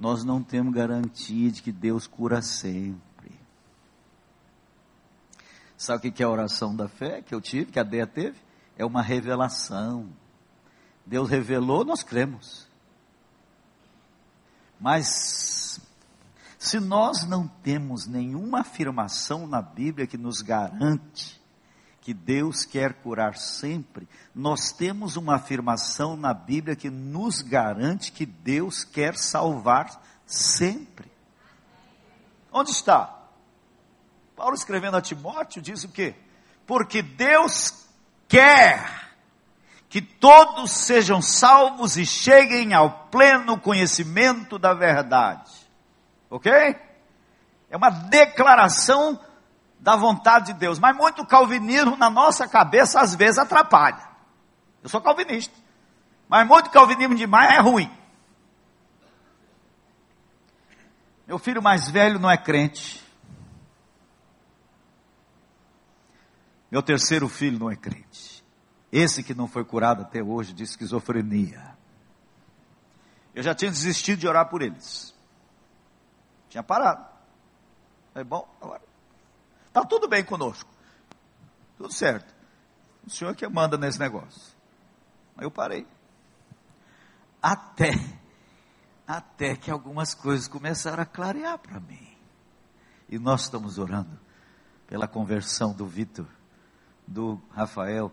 [0.00, 3.38] Nós não temos garantia de que Deus cura sempre.
[5.76, 8.38] Sabe o que é a oração da fé que eu tive, que a Dea teve?
[8.78, 10.08] É uma revelação.
[11.04, 12.66] Deus revelou, nós cremos.
[14.80, 15.78] Mas,
[16.58, 21.39] se nós não temos nenhuma afirmação na Bíblia que nos garante
[22.00, 28.24] que Deus quer curar sempre, nós temos uma afirmação na Bíblia que nos garante que
[28.24, 31.10] Deus quer salvar sempre.
[32.50, 33.16] Onde está?
[34.34, 36.14] Paulo escrevendo a Timóteo diz o quê?
[36.66, 37.86] Porque Deus
[38.26, 39.10] quer
[39.90, 45.50] que todos sejam salvos e cheguem ao pleno conhecimento da verdade.
[46.30, 46.50] Ok?
[47.68, 49.20] É uma declaração
[49.80, 50.78] da vontade de Deus.
[50.78, 54.08] Mas muito calvinismo na nossa cabeça às vezes atrapalha.
[54.82, 55.54] Eu sou calvinista.
[56.28, 57.90] Mas muito calvinismo demais é ruim.
[61.26, 63.04] Meu filho mais velho não é crente.
[66.70, 68.44] Meu terceiro filho não é crente.
[68.92, 71.76] Esse que não foi curado até hoje de esquizofrenia.
[73.34, 75.14] Eu já tinha desistido de orar por eles.
[76.48, 77.04] Tinha parado.
[78.14, 78.89] É bom, agora.
[79.70, 80.68] Está tudo bem conosco.
[81.78, 82.34] Tudo certo.
[83.06, 84.52] O senhor que manda nesse negócio.
[85.36, 85.86] Aí eu parei.
[87.40, 87.92] Até,
[89.06, 92.16] até que algumas coisas começaram a clarear para mim.
[93.08, 94.18] E nós estamos orando
[94.88, 96.26] pela conversão do Vitor,
[97.06, 98.10] do Rafael,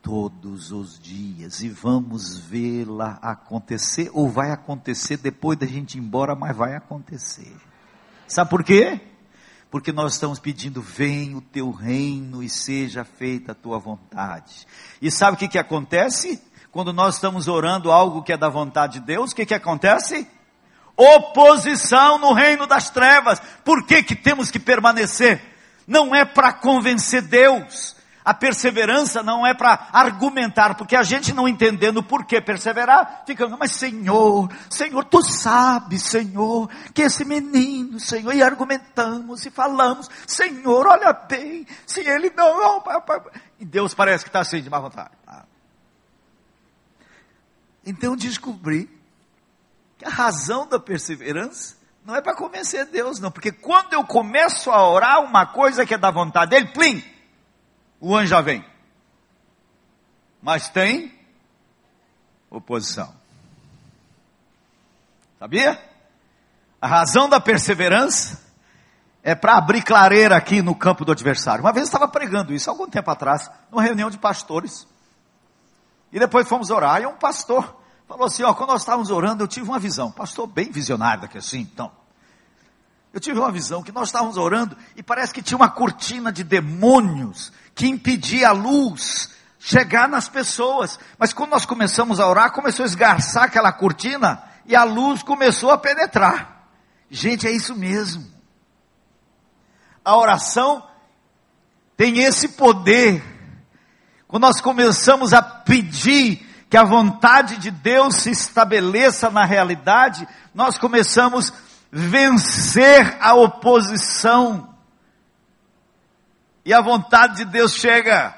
[0.00, 1.60] todos os dias.
[1.60, 7.54] E vamos vê-la acontecer, ou vai acontecer depois da gente ir embora, mas vai acontecer.
[8.26, 9.00] Sabe por quê?
[9.70, 14.66] Porque nós estamos pedindo: vem o teu reino e seja feita a tua vontade.
[15.00, 16.42] E sabe o que, que acontece?
[16.70, 20.28] Quando nós estamos orando algo que é da vontade de Deus, o que, que acontece?
[20.96, 23.40] Oposição no reino das trevas.
[23.64, 25.42] Por que, que temos que permanecer?
[25.86, 27.95] Não é para convencer Deus,
[28.26, 33.46] a perseverança não é para argumentar, porque a gente não entendendo por que perseverar, fica,
[33.48, 40.88] mas Senhor, Senhor, tu sabes, Senhor, que esse menino, Senhor, e argumentamos e falamos, Senhor,
[40.88, 42.82] olha bem, se ele não,
[43.60, 45.12] e Deus parece que está assim de má vontade.
[47.86, 48.90] Então descobri
[49.96, 54.72] que a razão da perseverança não é para convencer Deus, não, porque quando eu começo
[54.72, 57.04] a orar uma coisa que é da vontade dele, plim,
[58.00, 58.64] o anjo já vem.
[60.42, 61.12] Mas tem
[62.50, 63.12] oposição.
[65.38, 65.80] Sabia?
[66.80, 68.44] A razão da perseverança
[69.22, 71.64] é para abrir clareira aqui no campo do adversário.
[71.64, 74.86] Uma vez eu estava pregando isso, algum tempo atrás, numa reunião de pastores.
[76.12, 79.48] E depois fomos orar, e um pastor falou assim: Ó, quando nós estávamos orando, eu
[79.48, 80.12] tive uma visão.
[80.12, 81.90] Pastor bem visionário daqui assim, então.
[83.12, 86.44] Eu tive uma visão que nós estávamos orando e parece que tinha uma cortina de
[86.44, 89.28] demônios que impedia a luz
[89.60, 90.98] chegar nas pessoas.
[91.18, 95.70] Mas quando nós começamos a orar, começou a esgarçar aquela cortina e a luz começou
[95.70, 96.66] a penetrar.
[97.10, 98.26] Gente, é isso mesmo.
[100.02, 100.84] A oração
[101.96, 103.22] tem esse poder.
[104.26, 110.78] Quando nós começamos a pedir que a vontade de Deus se estabeleça na realidade, nós
[110.78, 111.54] começamos a
[111.92, 114.75] vencer a oposição.
[116.66, 118.34] E a vontade de Deus chega.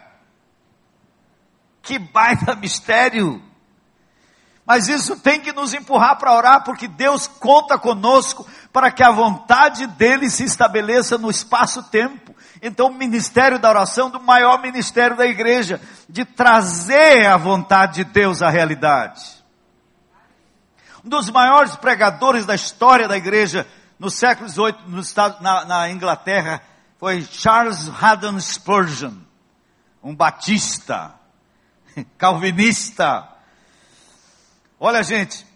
[1.80, 3.42] Que baita mistério.
[4.66, 9.10] Mas isso tem que nos empurrar para orar, porque Deus conta conosco para que a
[9.10, 12.36] vontade dele se estabeleça no espaço-tempo.
[12.60, 18.10] Então, o ministério da oração, do maior ministério da igreja, de trazer a vontade de
[18.12, 19.42] Deus à realidade.
[21.02, 23.66] Um dos maiores pregadores da história da igreja
[23.98, 26.60] no século XVIII, na, na Inglaterra,
[26.98, 29.14] foi Charles Haddon Spurgeon,
[30.02, 31.14] um batista,
[32.18, 33.28] calvinista.
[34.80, 35.46] Olha, gente,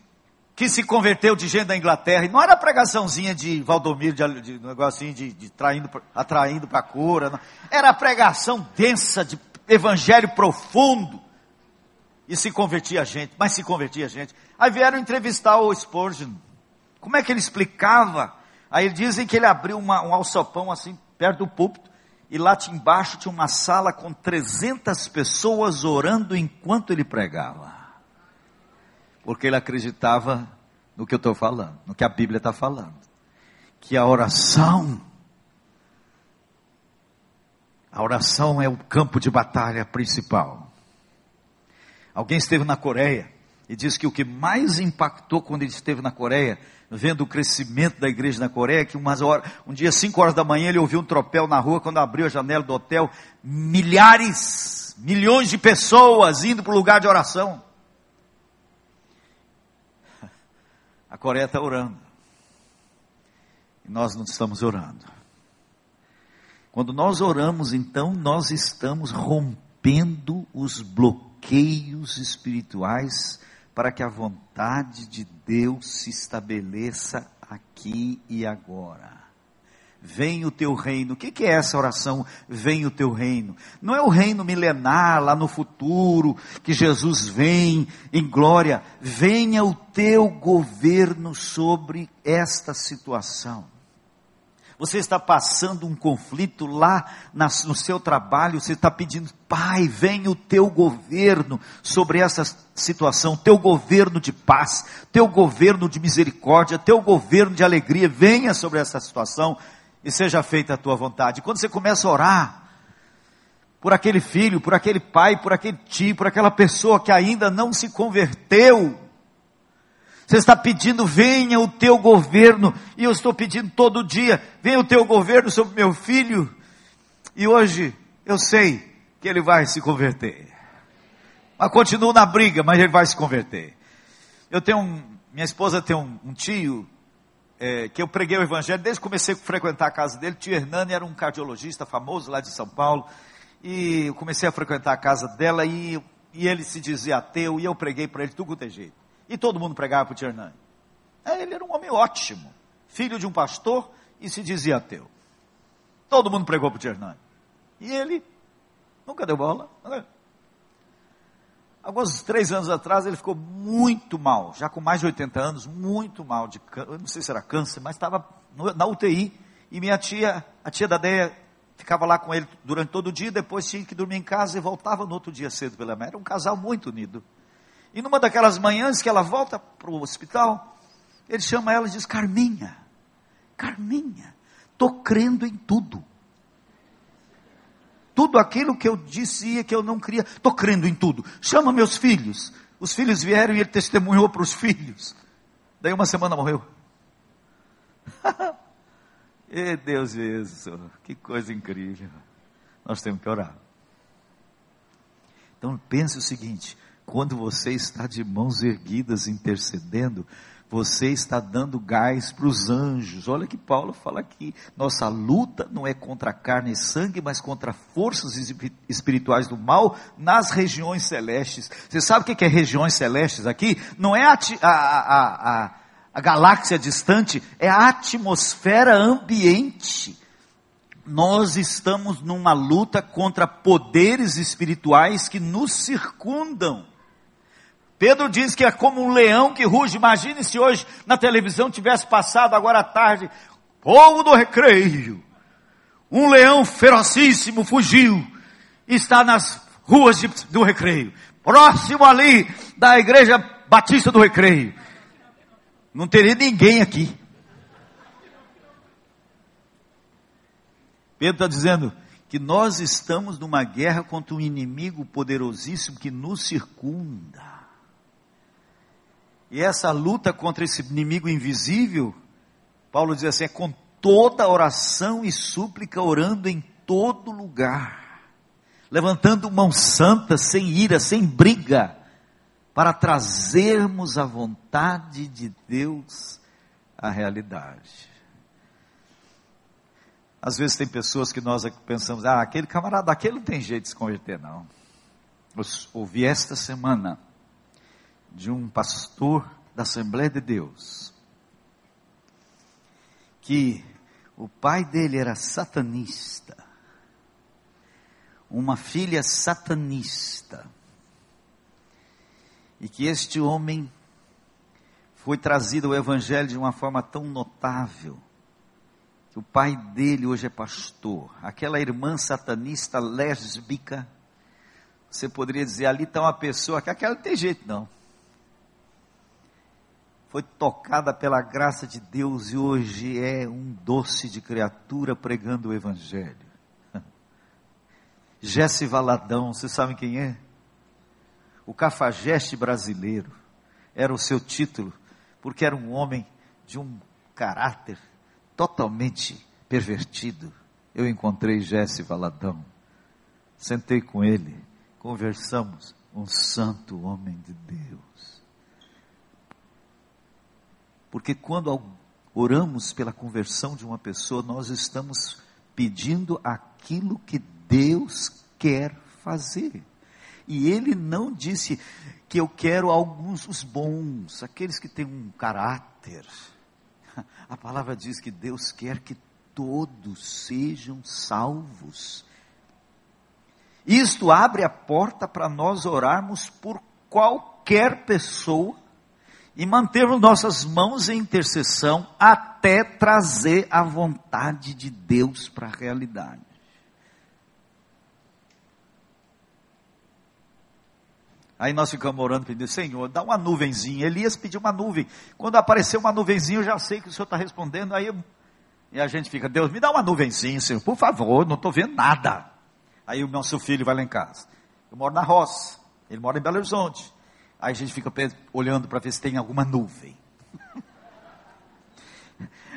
[0.55, 4.59] que se converteu de gente da Inglaterra, e não era pregaçãozinha de Valdomiro, de, de
[4.61, 7.41] negocinho de, de traindo, atraindo para a cura, não.
[7.71, 11.21] era pregação densa, de evangelho profundo,
[12.29, 14.33] e se convertia a gente, mas se convertia a gente.
[14.57, 16.31] Aí vieram entrevistar o Spurgeon.
[17.01, 18.33] Como é que ele explicava?
[18.71, 21.91] Aí dizem que ele abriu uma, um alçapão assim, perto do púlpito,
[22.31, 27.71] e lá embaixo tinha uma sala com 300 pessoas orando enquanto ele pregava.
[29.23, 30.49] Porque ele acreditava
[30.97, 32.95] no que eu estou falando, no que a Bíblia está falando.
[33.81, 35.01] Que a oração,
[37.91, 40.73] a oração é o campo de batalha principal.
[42.15, 43.31] Alguém esteve na Coreia,
[43.69, 46.59] e diz que o que mais impactou quando ele esteve na Coreia,
[46.91, 50.45] vendo o crescimento da igreja na Coreia, que umas horas, um dia, 5 horas da
[50.45, 53.11] manhã, ele ouviu um tropel na rua, quando abriu a janela do hotel,
[53.43, 57.63] milhares, milhões de pessoas indo para o lugar de oração.
[61.09, 61.97] A Coreia está orando.
[63.87, 65.05] E nós não estamos orando.
[66.71, 73.41] Quando nós oramos, então, nós estamos rompendo os bloqueios espirituais
[73.75, 79.23] para que a vontade de Deus se estabeleça aqui e agora.
[80.01, 81.15] Vem o teu reino.
[81.15, 82.27] O que é essa oração?
[82.49, 83.57] Vem o teu reino.
[83.81, 88.83] Não é o reino milenar lá no futuro, que Jesus vem em glória.
[89.01, 93.72] Venha o teu governo sobre esta situação
[94.83, 100.35] você está passando um conflito lá no seu trabalho, você está pedindo, Pai, vem o
[100.35, 102.43] teu governo sobre essa
[102.75, 108.81] situação, teu governo de paz, teu governo de misericórdia, teu governo de alegria, venha sobre
[108.81, 109.57] essa situação
[110.03, 111.43] e seja feita a tua vontade.
[111.43, 112.63] Quando você começa a orar,
[113.81, 117.73] por aquele filho, por aquele pai, por aquele tio, por aquela pessoa que ainda não
[117.73, 118.99] se converteu.
[120.33, 124.85] Você está pedindo, venha o teu governo, e eu estou pedindo todo dia, venha o
[124.85, 126.51] teu governo sobre meu filho,
[127.37, 128.83] e hoje eu sei
[129.21, 130.49] que ele vai se converter.
[131.59, 133.77] Mas continuo na briga, mas ele vai se converter.
[134.51, 135.03] Eu tenho um,
[135.35, 136.89] minha esposa tem um, um tio,
[137.61, 140.55] é, que eu preguei o evangelho, desde que comecei a frequentar a casa dele, tio
[140.55, 143.05] Hernani era um cardiologista famoso lá de São Paulo,
[143.63, 146.03] e eu comecei a frequentar a casa dela e,
[146.33, 149.02] e ele se dizia ateu e eu preguei para ele tudo quanto é jeito.
[149.29, 150.29] E todo mundo pregava para o Tio
[151.25, 152.53] É, ele era um homem ótimo,
[152.89, 155.09] filho de um pastor e se dizia ateu.
[156.09, 157.17] Todo mundo pregou para o Tio
[157.81, 158.23] E ele
[159.07, 159.71] nunca deu bola.
[161.83, 166.25] Alguns três anos atrás ele ficou muito mal, já com mais de 80 anos, muito
[166.25, 166.61] mal de
[167.01, 168.25] não sei se era câncer, mas estava
[168.77, 169.33] na UTI.
[169.71, 171.37] E minha tia, a tia da Deia,
[171.77, 174.61] ficava lá com ele durante todo o dia, depois tinha que dormir em casa e
[174.61, 176.09] voltava no outro dia cedo pela manhã.
[176.09, 177.25] Era um casal muito unido.
[177.95, 180.79] E numa daquelas manhãs que ela volta para o hospital,
[181.29, 182.77] ele chama ela e diz: Carminha,
[183.57, 184.35] Carminha,
[184.73, 186.03] estou crendo em tudo.
[188.15, 191.25] Tudo aquilo que eu dizia que eu não queria, estou crendo em tudo.
[191.41, 192.53] Chama meus filhos.
[192.79, 195.15] Os filhos vieram e ele testemunhou para os filhos.
[195.81, 196.63] Daí uma semana morreu.
[199.55, 202.09] E Deus Jesus, que coisa incrível.
[202.87, 203.55] Nós temos que orar.
[205.59, 206.75] Então pense o seguinte:
[207.07, 210.27] quando você está de mãos erguidas intercedendo,
[210.73, 213.29] você está dando gás para os anjos.
[213.29, 217.75] Olha que Paulo fala aqui: nossa luta não é contra carne e sangue, mas contra
[217.75, 218.51] forças
[218.89, 221.71] espirituais do mal nas regiões celestes.
[221.91, 223.79] Você sabe o que é regiões celestes aqui?
[223.99, 225.75] Não é a, a, a,
[226.15, 230.19] a galáxia distante, é a atmosfera ambiente.
[231.05, 236.92] Nós estamos numa luta contra poderes espirituais que nos circundam.
[238.03, 239.97] Pedro diz que é como um leão que ruge.
[239.97, 243.31] Imagine se hoje na televisão tivesse passado agora à tarde,
[243.81, 245.23] povo do recreio.
[246.11, 248.27] Um leão ferocíssimo fugiu,
[248.89, 253.39] está nas ruas de, do recreio, próximo ali da igreja
[253.69, 254.75] batista do recreio.
[255.95, 257.17] Não teria ninguém aqui.
[261.21, 261.93] Pedro está dizendo
[262.29, 267.52] que nós estamos numa guerra contra um inimigo poderosíssimo que nos circunda.
[269.53, 272.15] E essa luta contra esse inimigo invisível,
[272.91, 278.23] Paulo diz assim, é com toda oração e súplica, orando em todo lugar,
[278.91, 281.95] levantando mão santa, sem ira, sem briga,
[282.73, 286.41] para trazermos a vontade de Deus
[286.97, 288.09] à realidade.
[290.41, 293.91] Às vezes tem pessoas que nós pensamos, ah, aquele camarada, aquele não tem jeito de
[293.91, 294.67] se converter, não.
[295.93, 297.19] Ouvi esta semana
[298.35, 301.13] de um pastor da Assembleia de Deus,
[303.41, 303.85] que
[304.37, 306.57] o pai dele era satanista,
[308.51, 310.67] uma filha satanista,
[312.81, 313.91] e que este homem
[315.15, 318.19] foi trazido ao Evangelho de uma forma tão notável,
[319.31, 324.07] que o pai dele hoje é pastor, aquela irmã satanista lésbica,
[325.11, 327.89] você poderia dizer, ali está uma pessoa que aquela não tem jeito não.
[330.33, 335.73] Foi tocada pela graça de Deus e hoje é um doce de criatura pregando o
[335.73, 336.35] Evangelho.
[338.43, 340.37] Jesse Valadão, vocês sabem quem é?
[341.67, 343.31] o cafajeste brasileiro,
[343.95, 344.93] era o seu título,
[345.41, 346.27] porque era um homem
[346.67, 346.99] de um
[347.35, 347.99] caráter
[348.57, 350.53] totalmente pervertido.
[350.95, 352.65] Eu encontrei Jesse Valadão,
[353.57, 354.63] sentei com ele,
[354.99, 358.12] conversamos, um santo homem de Deus.
[361.13, 361.79] Porque quando
[362.35, 365.43] oramos pela conversão de uma pessoa, nós estamos
[365.77, 367.39] pedindo aquilo que
[367.69, 369.85] Deus quer fazer.
[370.49, 371.79] E ele não disse
[372.31, 376.27] que eu quero alguns os bons, aqueles que têm um caráter.
[377.47, 379.15] A palavra diz que Deus quer que
[379.55, 382.25] todos sejam salvos.
[383.87, 388.82] Isto abre a porta para nós orarmos por qualquer pessoa
[389.57, 396.41] e mantermos nossas mãos em intercessão até trazer a vontade de Deus para a realidade.
[401.59, 404.07] Aí nós ficamos orando, pedindo, Senhor, dá uma nuvenzinha.
[404.07, 405.07] Elias pediu uma nuvem.
[405.39, 407.95] Quando apareceu uma nuvenzinha, eu já sei que o Senhor está respondendo.
[407.95, 408.11] Aí
[408.93, 411.95] e a gente fica, Deus, me dá uma nuvenzinha, Senhor, por favor, não estou vendo
[411.95, 412.51] nada.
[413.07, 414.47] Aí o nosso filho vai lá em casa.
[414.91, 415.79] Eu moro na roça,
[416.11, 417.12] ele mora em Belo Horizonte.
[417.63, 418.13] Aí a gente fica
[418.53, 420.19] olhando para ver se tem alguma nuvem.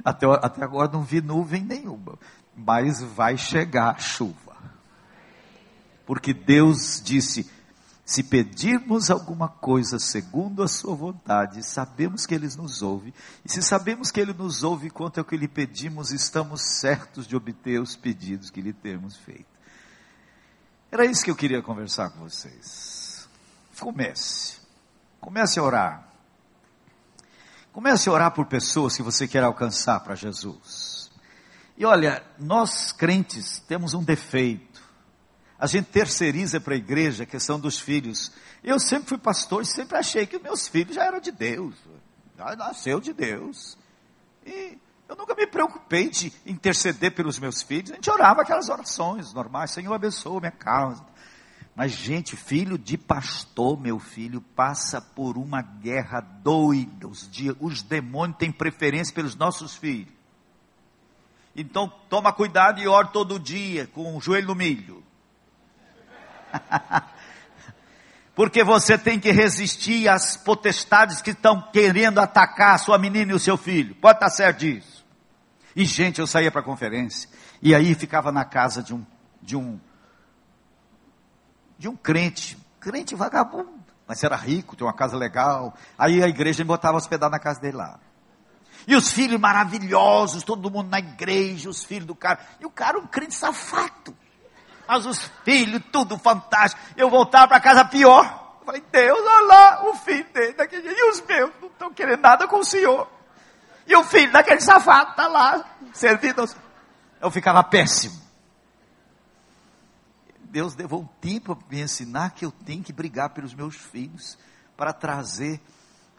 [0.06, 2.20] Até, até agora não vi nuvem nenhuma,
[2.56, 4.56] mas vai chegar a chuva.
[6.06, 7.50] Porque Deus disse:
[8.06, 13.12] se pedirmos alguma coisa segundo a sua vontade, sabemos que Ele nos ouve,
[13.44, 17.36] e se sabemos que Ele nos ouve quanto ao que lhe pedimos, estamos certos de
[17.36, 19.48] obter os pedidos que lhe temos feito.
[20.92, 23.28] Era isso que eu queria conversar com vocês.
[23.80, 24.65] Comece,
[25.26, 26.08] comece a orar.
[27.74, 31.12] Comece a orar por pessoas que você quer alcançar para Jesus.
[31.78, 34.76] E olha, nós crentes temos um defeito
[35.58, 38.32] a gente terceiriza para a igreja a questão dos filhos.
[38.64, 41.76] Eu sempre fui pastor e sempre achei que meus filhos já eram de Deus.
[42.38, 43.78] Já nasceu de Deus.
[44.46, 47.92] E eu nunca me preocupei de interceder pelos meus filhos.
[47.92, 49.72] A gente orava aquelas orações normais.
[49.72, 51.04] Senhor, abençoa minha causa.
[51.76, 57.06] Mas, gente, filho de pastor, meu filho, passa por uma guerra doida.
[57.06, 60.14] Os, os demônios têm preferência pelos nossos filhos.
[61.54, 65.04] Então, toma cuidado e ore todo dia, com o joelho no milho.
[68.34, 73.36] Porque você tem que resistir às potestades que estão querendo atacar a sua menina e
[73.36, 73.96] o seu filho.
[73.96, 75.06] Pode estar certo disso.
[75.76, 77.30] E gente, eu saía para a conferência
[77.62, 79.06] e aí ficava na casa de um
[79.42, 79.80] de um
[81.78, 83.74] de um crente, crente vagabundo,
[84.08, 85.74] mas era rico, tinha uma casa legal.
[85.98, 88.00] Aí a igreja me botava hospedar na casa dele lá.
[88.88, 92.40] E os filhos maravilhosos, todo mundo na igreja, os filhos do cara.
[92.60, 94.16] E o cara um crente safado
[94.88, 96.82] mas os filhos, tudo fantástico.
[96.96, 98.24] Eu voltava para casa pior.
[98.60, 102.22] Eu falei, Deus, olha lá, o filho dele, daquele, e os meus não estão querendo
[102.22, 103.08] nada com o Senhor.
[103.88, 105.64] E o filho daquele safado está lá,
[105.94, 106.42] servindo.
[106.42, 106.56] Aos...
[107.22, 108.25] Eu ficava péssimo.
[110.56, 114.38] Deus levou um tempo para me ensinar que eu tenho que brigar pelos meus filhos,
[114.78, 115.60] para trazer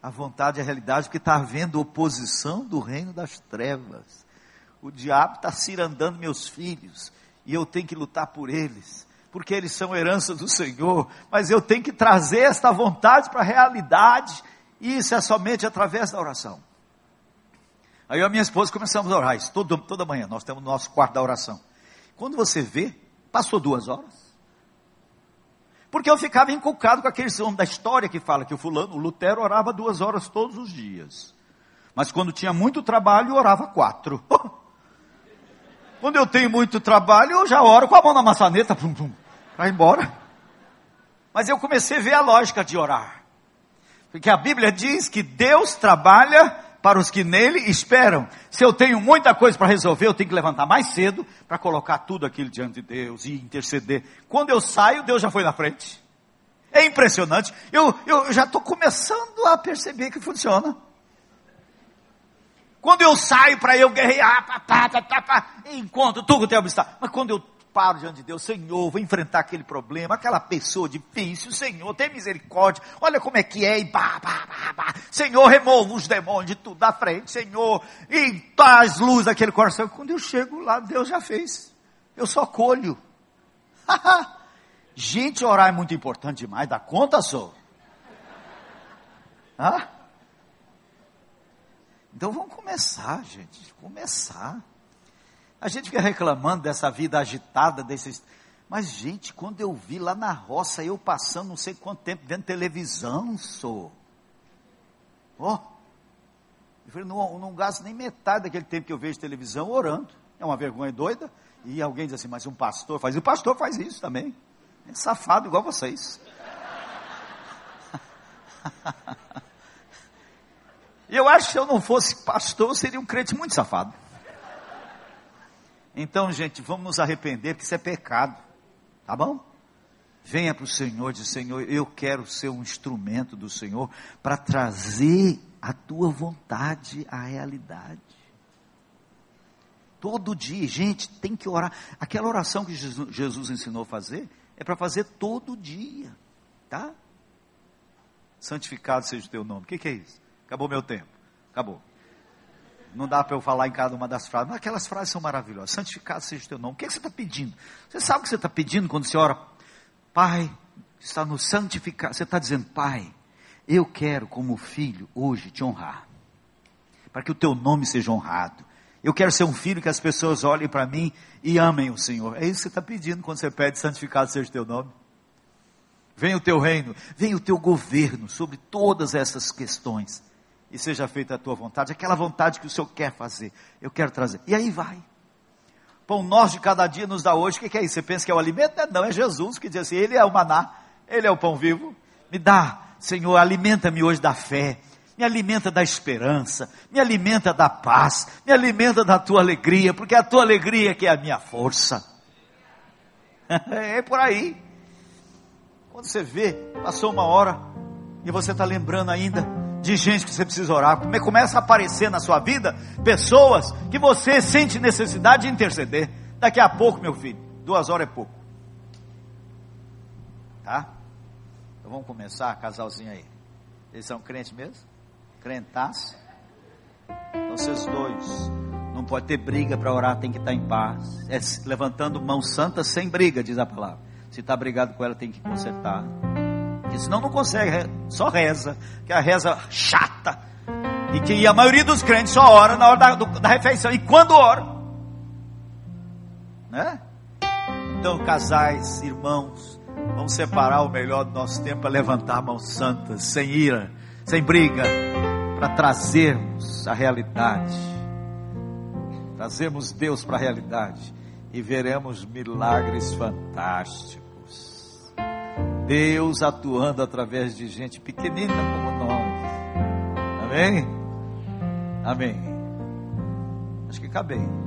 [0.03, 4.27] a vontade a realidade, porque está havendo oposição do reino das trevas.
[4.83, 7.11] O diabo está cirandando meus filhos
[7.47, 11.63] e eu tenho que lutar por eles, porque eles são herança do Senhor, mas eu
[11.63, 14.45] tenho que trazer esta vontade para a realidade,
[14.79, 16.63] e isso é somente através da oração.
[18.07, 20.91] Aí eu e minha esposa começamos a orar isso, toda manhã, nós temos o nosso
[20.91, 21.59] quarto da oração.
[22.17, 22.95] Quando você vê,
[23.33, 24.26] passou duas horas.
[25.97, 28.99] Porque eu ficava encucado com aquele homem da história que fala que o fulano, o
[28.99, 31.35] Lutero, orava duas horas todos os dias.
[31.95, 34.23] Mas quando tinha muito trabalho, orava quatro.
[35.99, 39.11] Quando eu tenho muito trabalho, eu já oro com a mão na maçaneta, pum, pum,
[39.57, 40.13] para embora.
[41.33, 43.23] Mas eu comecei a ver a lógica de orar.
[44.13, 46.55] Porque a Bíblia diz que Deus trabalha
[46.87, 48.29] para os que nele esperam.
[48.49, 51.99] Se eu tenho muita coisa para resolver, eu tenho que levantar mais cedo para colocar
[51.99, 54.05] tudo aquilo diante de Deus e interceder.
[54.29, 56.01] Quando eu saio, Deus já foi na frente.
[56.71, 57.53] É impressionante.
[57.73, 60.77] Eu, eu já estou começando a perceber que funciona.
[62.81, 66.99] Quando eu saio para eu guerrear, pá, pá, pá, pá, encontro tudo que tem obstáculo.
[67.01, 67.43] Mas quando eu
[67.77, 72.83] paro diante de Deus, Senhor, vou enfrentar aquele problema, aquela pessoa difícil, Senhor, tem misericórdia,
[72.99, 73.93] olha como é que é, e.
[75.11, 79.89] Senhor, remova os demônios de tudo da frente, Senhor, e traz luz daquele coração.
[79.89, 81.71] Quando eu chego lá, Deus já fez.
[82.17, 82.97] Eu só colho.
[84.95, 87.55] Gente, orar é muito importante demais, dá conta, sou.
[92.15, 94.63] Então vamos começar, gente, começar.
[95.67, 98.23] A gente fica reclamando dessa vida agitada, desses.
[98.69, 102.45] Mas, gente, quando eu vi lá na roça, eu passando não sei quanto tempo vendo
[102.45, 103.91] televisão, sou.
[105.37, 105.55] Ó.
[105.57, 105.59] Oh.
[106.87, 110.07] Eu falei, não, não gasto nem metade daquele tempo que eu vejo televisão orando.
[110.39, 111.29] É uma vergonha doida.
[111.65, 113.21] E alguém diz assim, mas um pastor faz isso.
[113.21, 114.33] O pastor faz isso também.
[114.89, 116.21] É safado igual vocês.
[121.09, 124.06] E eu acho que se eu não fosse pastor, eu seria um crente muito safado.
[125.97, 128.41] Então, gente, vamos nos arrepender, porque isso é pecado.
[129.07, 129.43] Tá bom?
[130.23, 133.89] Venha para o Senhor diz, Senhor, eu quero ser um instrumento do Senhor
[134.23, 138.01] para trazer a tua vontade à realidade.
[140.01, 141.73] Todo dia, gente, tem que orar.
[141.99, 146.15] Aquela oração que Jesus ensinou a fazer é para fazer todo dia,
[146.69, 146.93] tá?
[148.39, 149.63] Santificado seja o teu nome.
[149.63, 150.21] O que, que é isso?
[150.45, 151.09] Acabou meu tempo.
[151.53, 151.81] Acabou.
[152.97, 155.71] Não dá para eu falar em cada uma das frases, mas aquelas frases são maravilhosas.
[155.71, 156.75] Santificado seja o teu nome.
[156.75, 157.53] O que, é que você está pedindo?
[157.89, 159.39] Você sabe o que você está pedindo quando você ora?
[160.15, 160.51] Pai,
[160.99, 162.15] está no santificado.
[162.15, 163.13] Você está dizendo, Pai,
[163.69, 166.07] eu quero, como filho, hoje te honrar.
[167.13, 168.65] Para que o teu nome seja honrado.
[169.03, 172.37] Eu quero ser um filho que as pessoas olhem para mim e amem o Senhor.
[172.37, 174.91] É isso que você está pedindo quando você pede santificado seja o teu nome.
[176.17, 180.23] Venha o teu reino, venha o teu governo sobre todas essas questões.
[180.71, 183.53] E seja feita a tua vontade, aquela vontade que o Senhor quer fazer.
[183.81, 184.41] Eu quero trazer.
[184.47, 184.99] E aí vai.
[186.07, 187.59] Pão nosso de cada dia nos dá hoje.
[187.59, 187.95] O que é isso?
[187.95, 188.75] Você pensa que é o alimento?
[188.93, 190.71] Não, é Jesus que diz assim: Ele é o maná,
[191.09, 191.95] Ele é o pão vivo.
[192.31, 194.79] Me dá, Senhor, alimenta-me hoje da fé,
[195.17, 200.19] me alimenta da esperança, me alimenta da paz, me alimenta da tua alegria, porque é
[200.19, 202.05] a tua alegria que é a minha força.
[203.71, 204.57] é por aí.
[205.91, 206.53] Quando você vê,
[206.83, 207.59] passou uma hora
[208.25, 209.56] e você está lembrando ainda
[209.87, 211.01] de gente que você precisa orar.
[211.21, 212.75] Começa a aparecer na sua vida
[213.05, 216.11] pessoas que você sente necessidade de interceder.
[216.39, 218.33] Daqui a pouco, meu filho, duas horas é pouco.
[220.65, 220.89] Tá?
[221.79, 223.25] Então vamos começar, casalzinho aí.
[223.93, 224.75] Eles são crentes mesmo?
[225.41, 226.17] Crentaço?
[227.09, 228.51] Então vocês dois.
[228.93, 231.25] Não pode ter briga para orar, tem que estar em paz.
[231.29, 233.99] É levantando mão santa sem briga, diz a palavra.
[234.31, 236.05] Se está brigado com ela, tem que consertar.
[236.97, 238.75] Porque senão não consegue, só reza,
[239.05, 240.39] que é a reza chata.
[241.13, 243.91] E que a maioria dos crentes só ora na hora da, do, da refeição.
[243.93, 244.67] E quando ora?
[246.71, 246.99] Né?
[247.99, 249.79] Então, casais, irmãos,
[250.15, 253.91] vamos separar o melhor do nosso tempo para levantar mãos santas, sem ira,
[254.25, 254.83] sem briga,
[255.59, 257.77] para trazermos a realidade.
[259.37, 261.15] Trazemos Deus para a realidade
[261.53, 264.26] e veremos milagres fantásticos.
[265.87, 270.45] Deus atuando através de gente pequenina como nós.
[270.45, 270.87] Amém?
[272.05, 272.35] Amém.
[273.89, 274.66] Acho que acabei.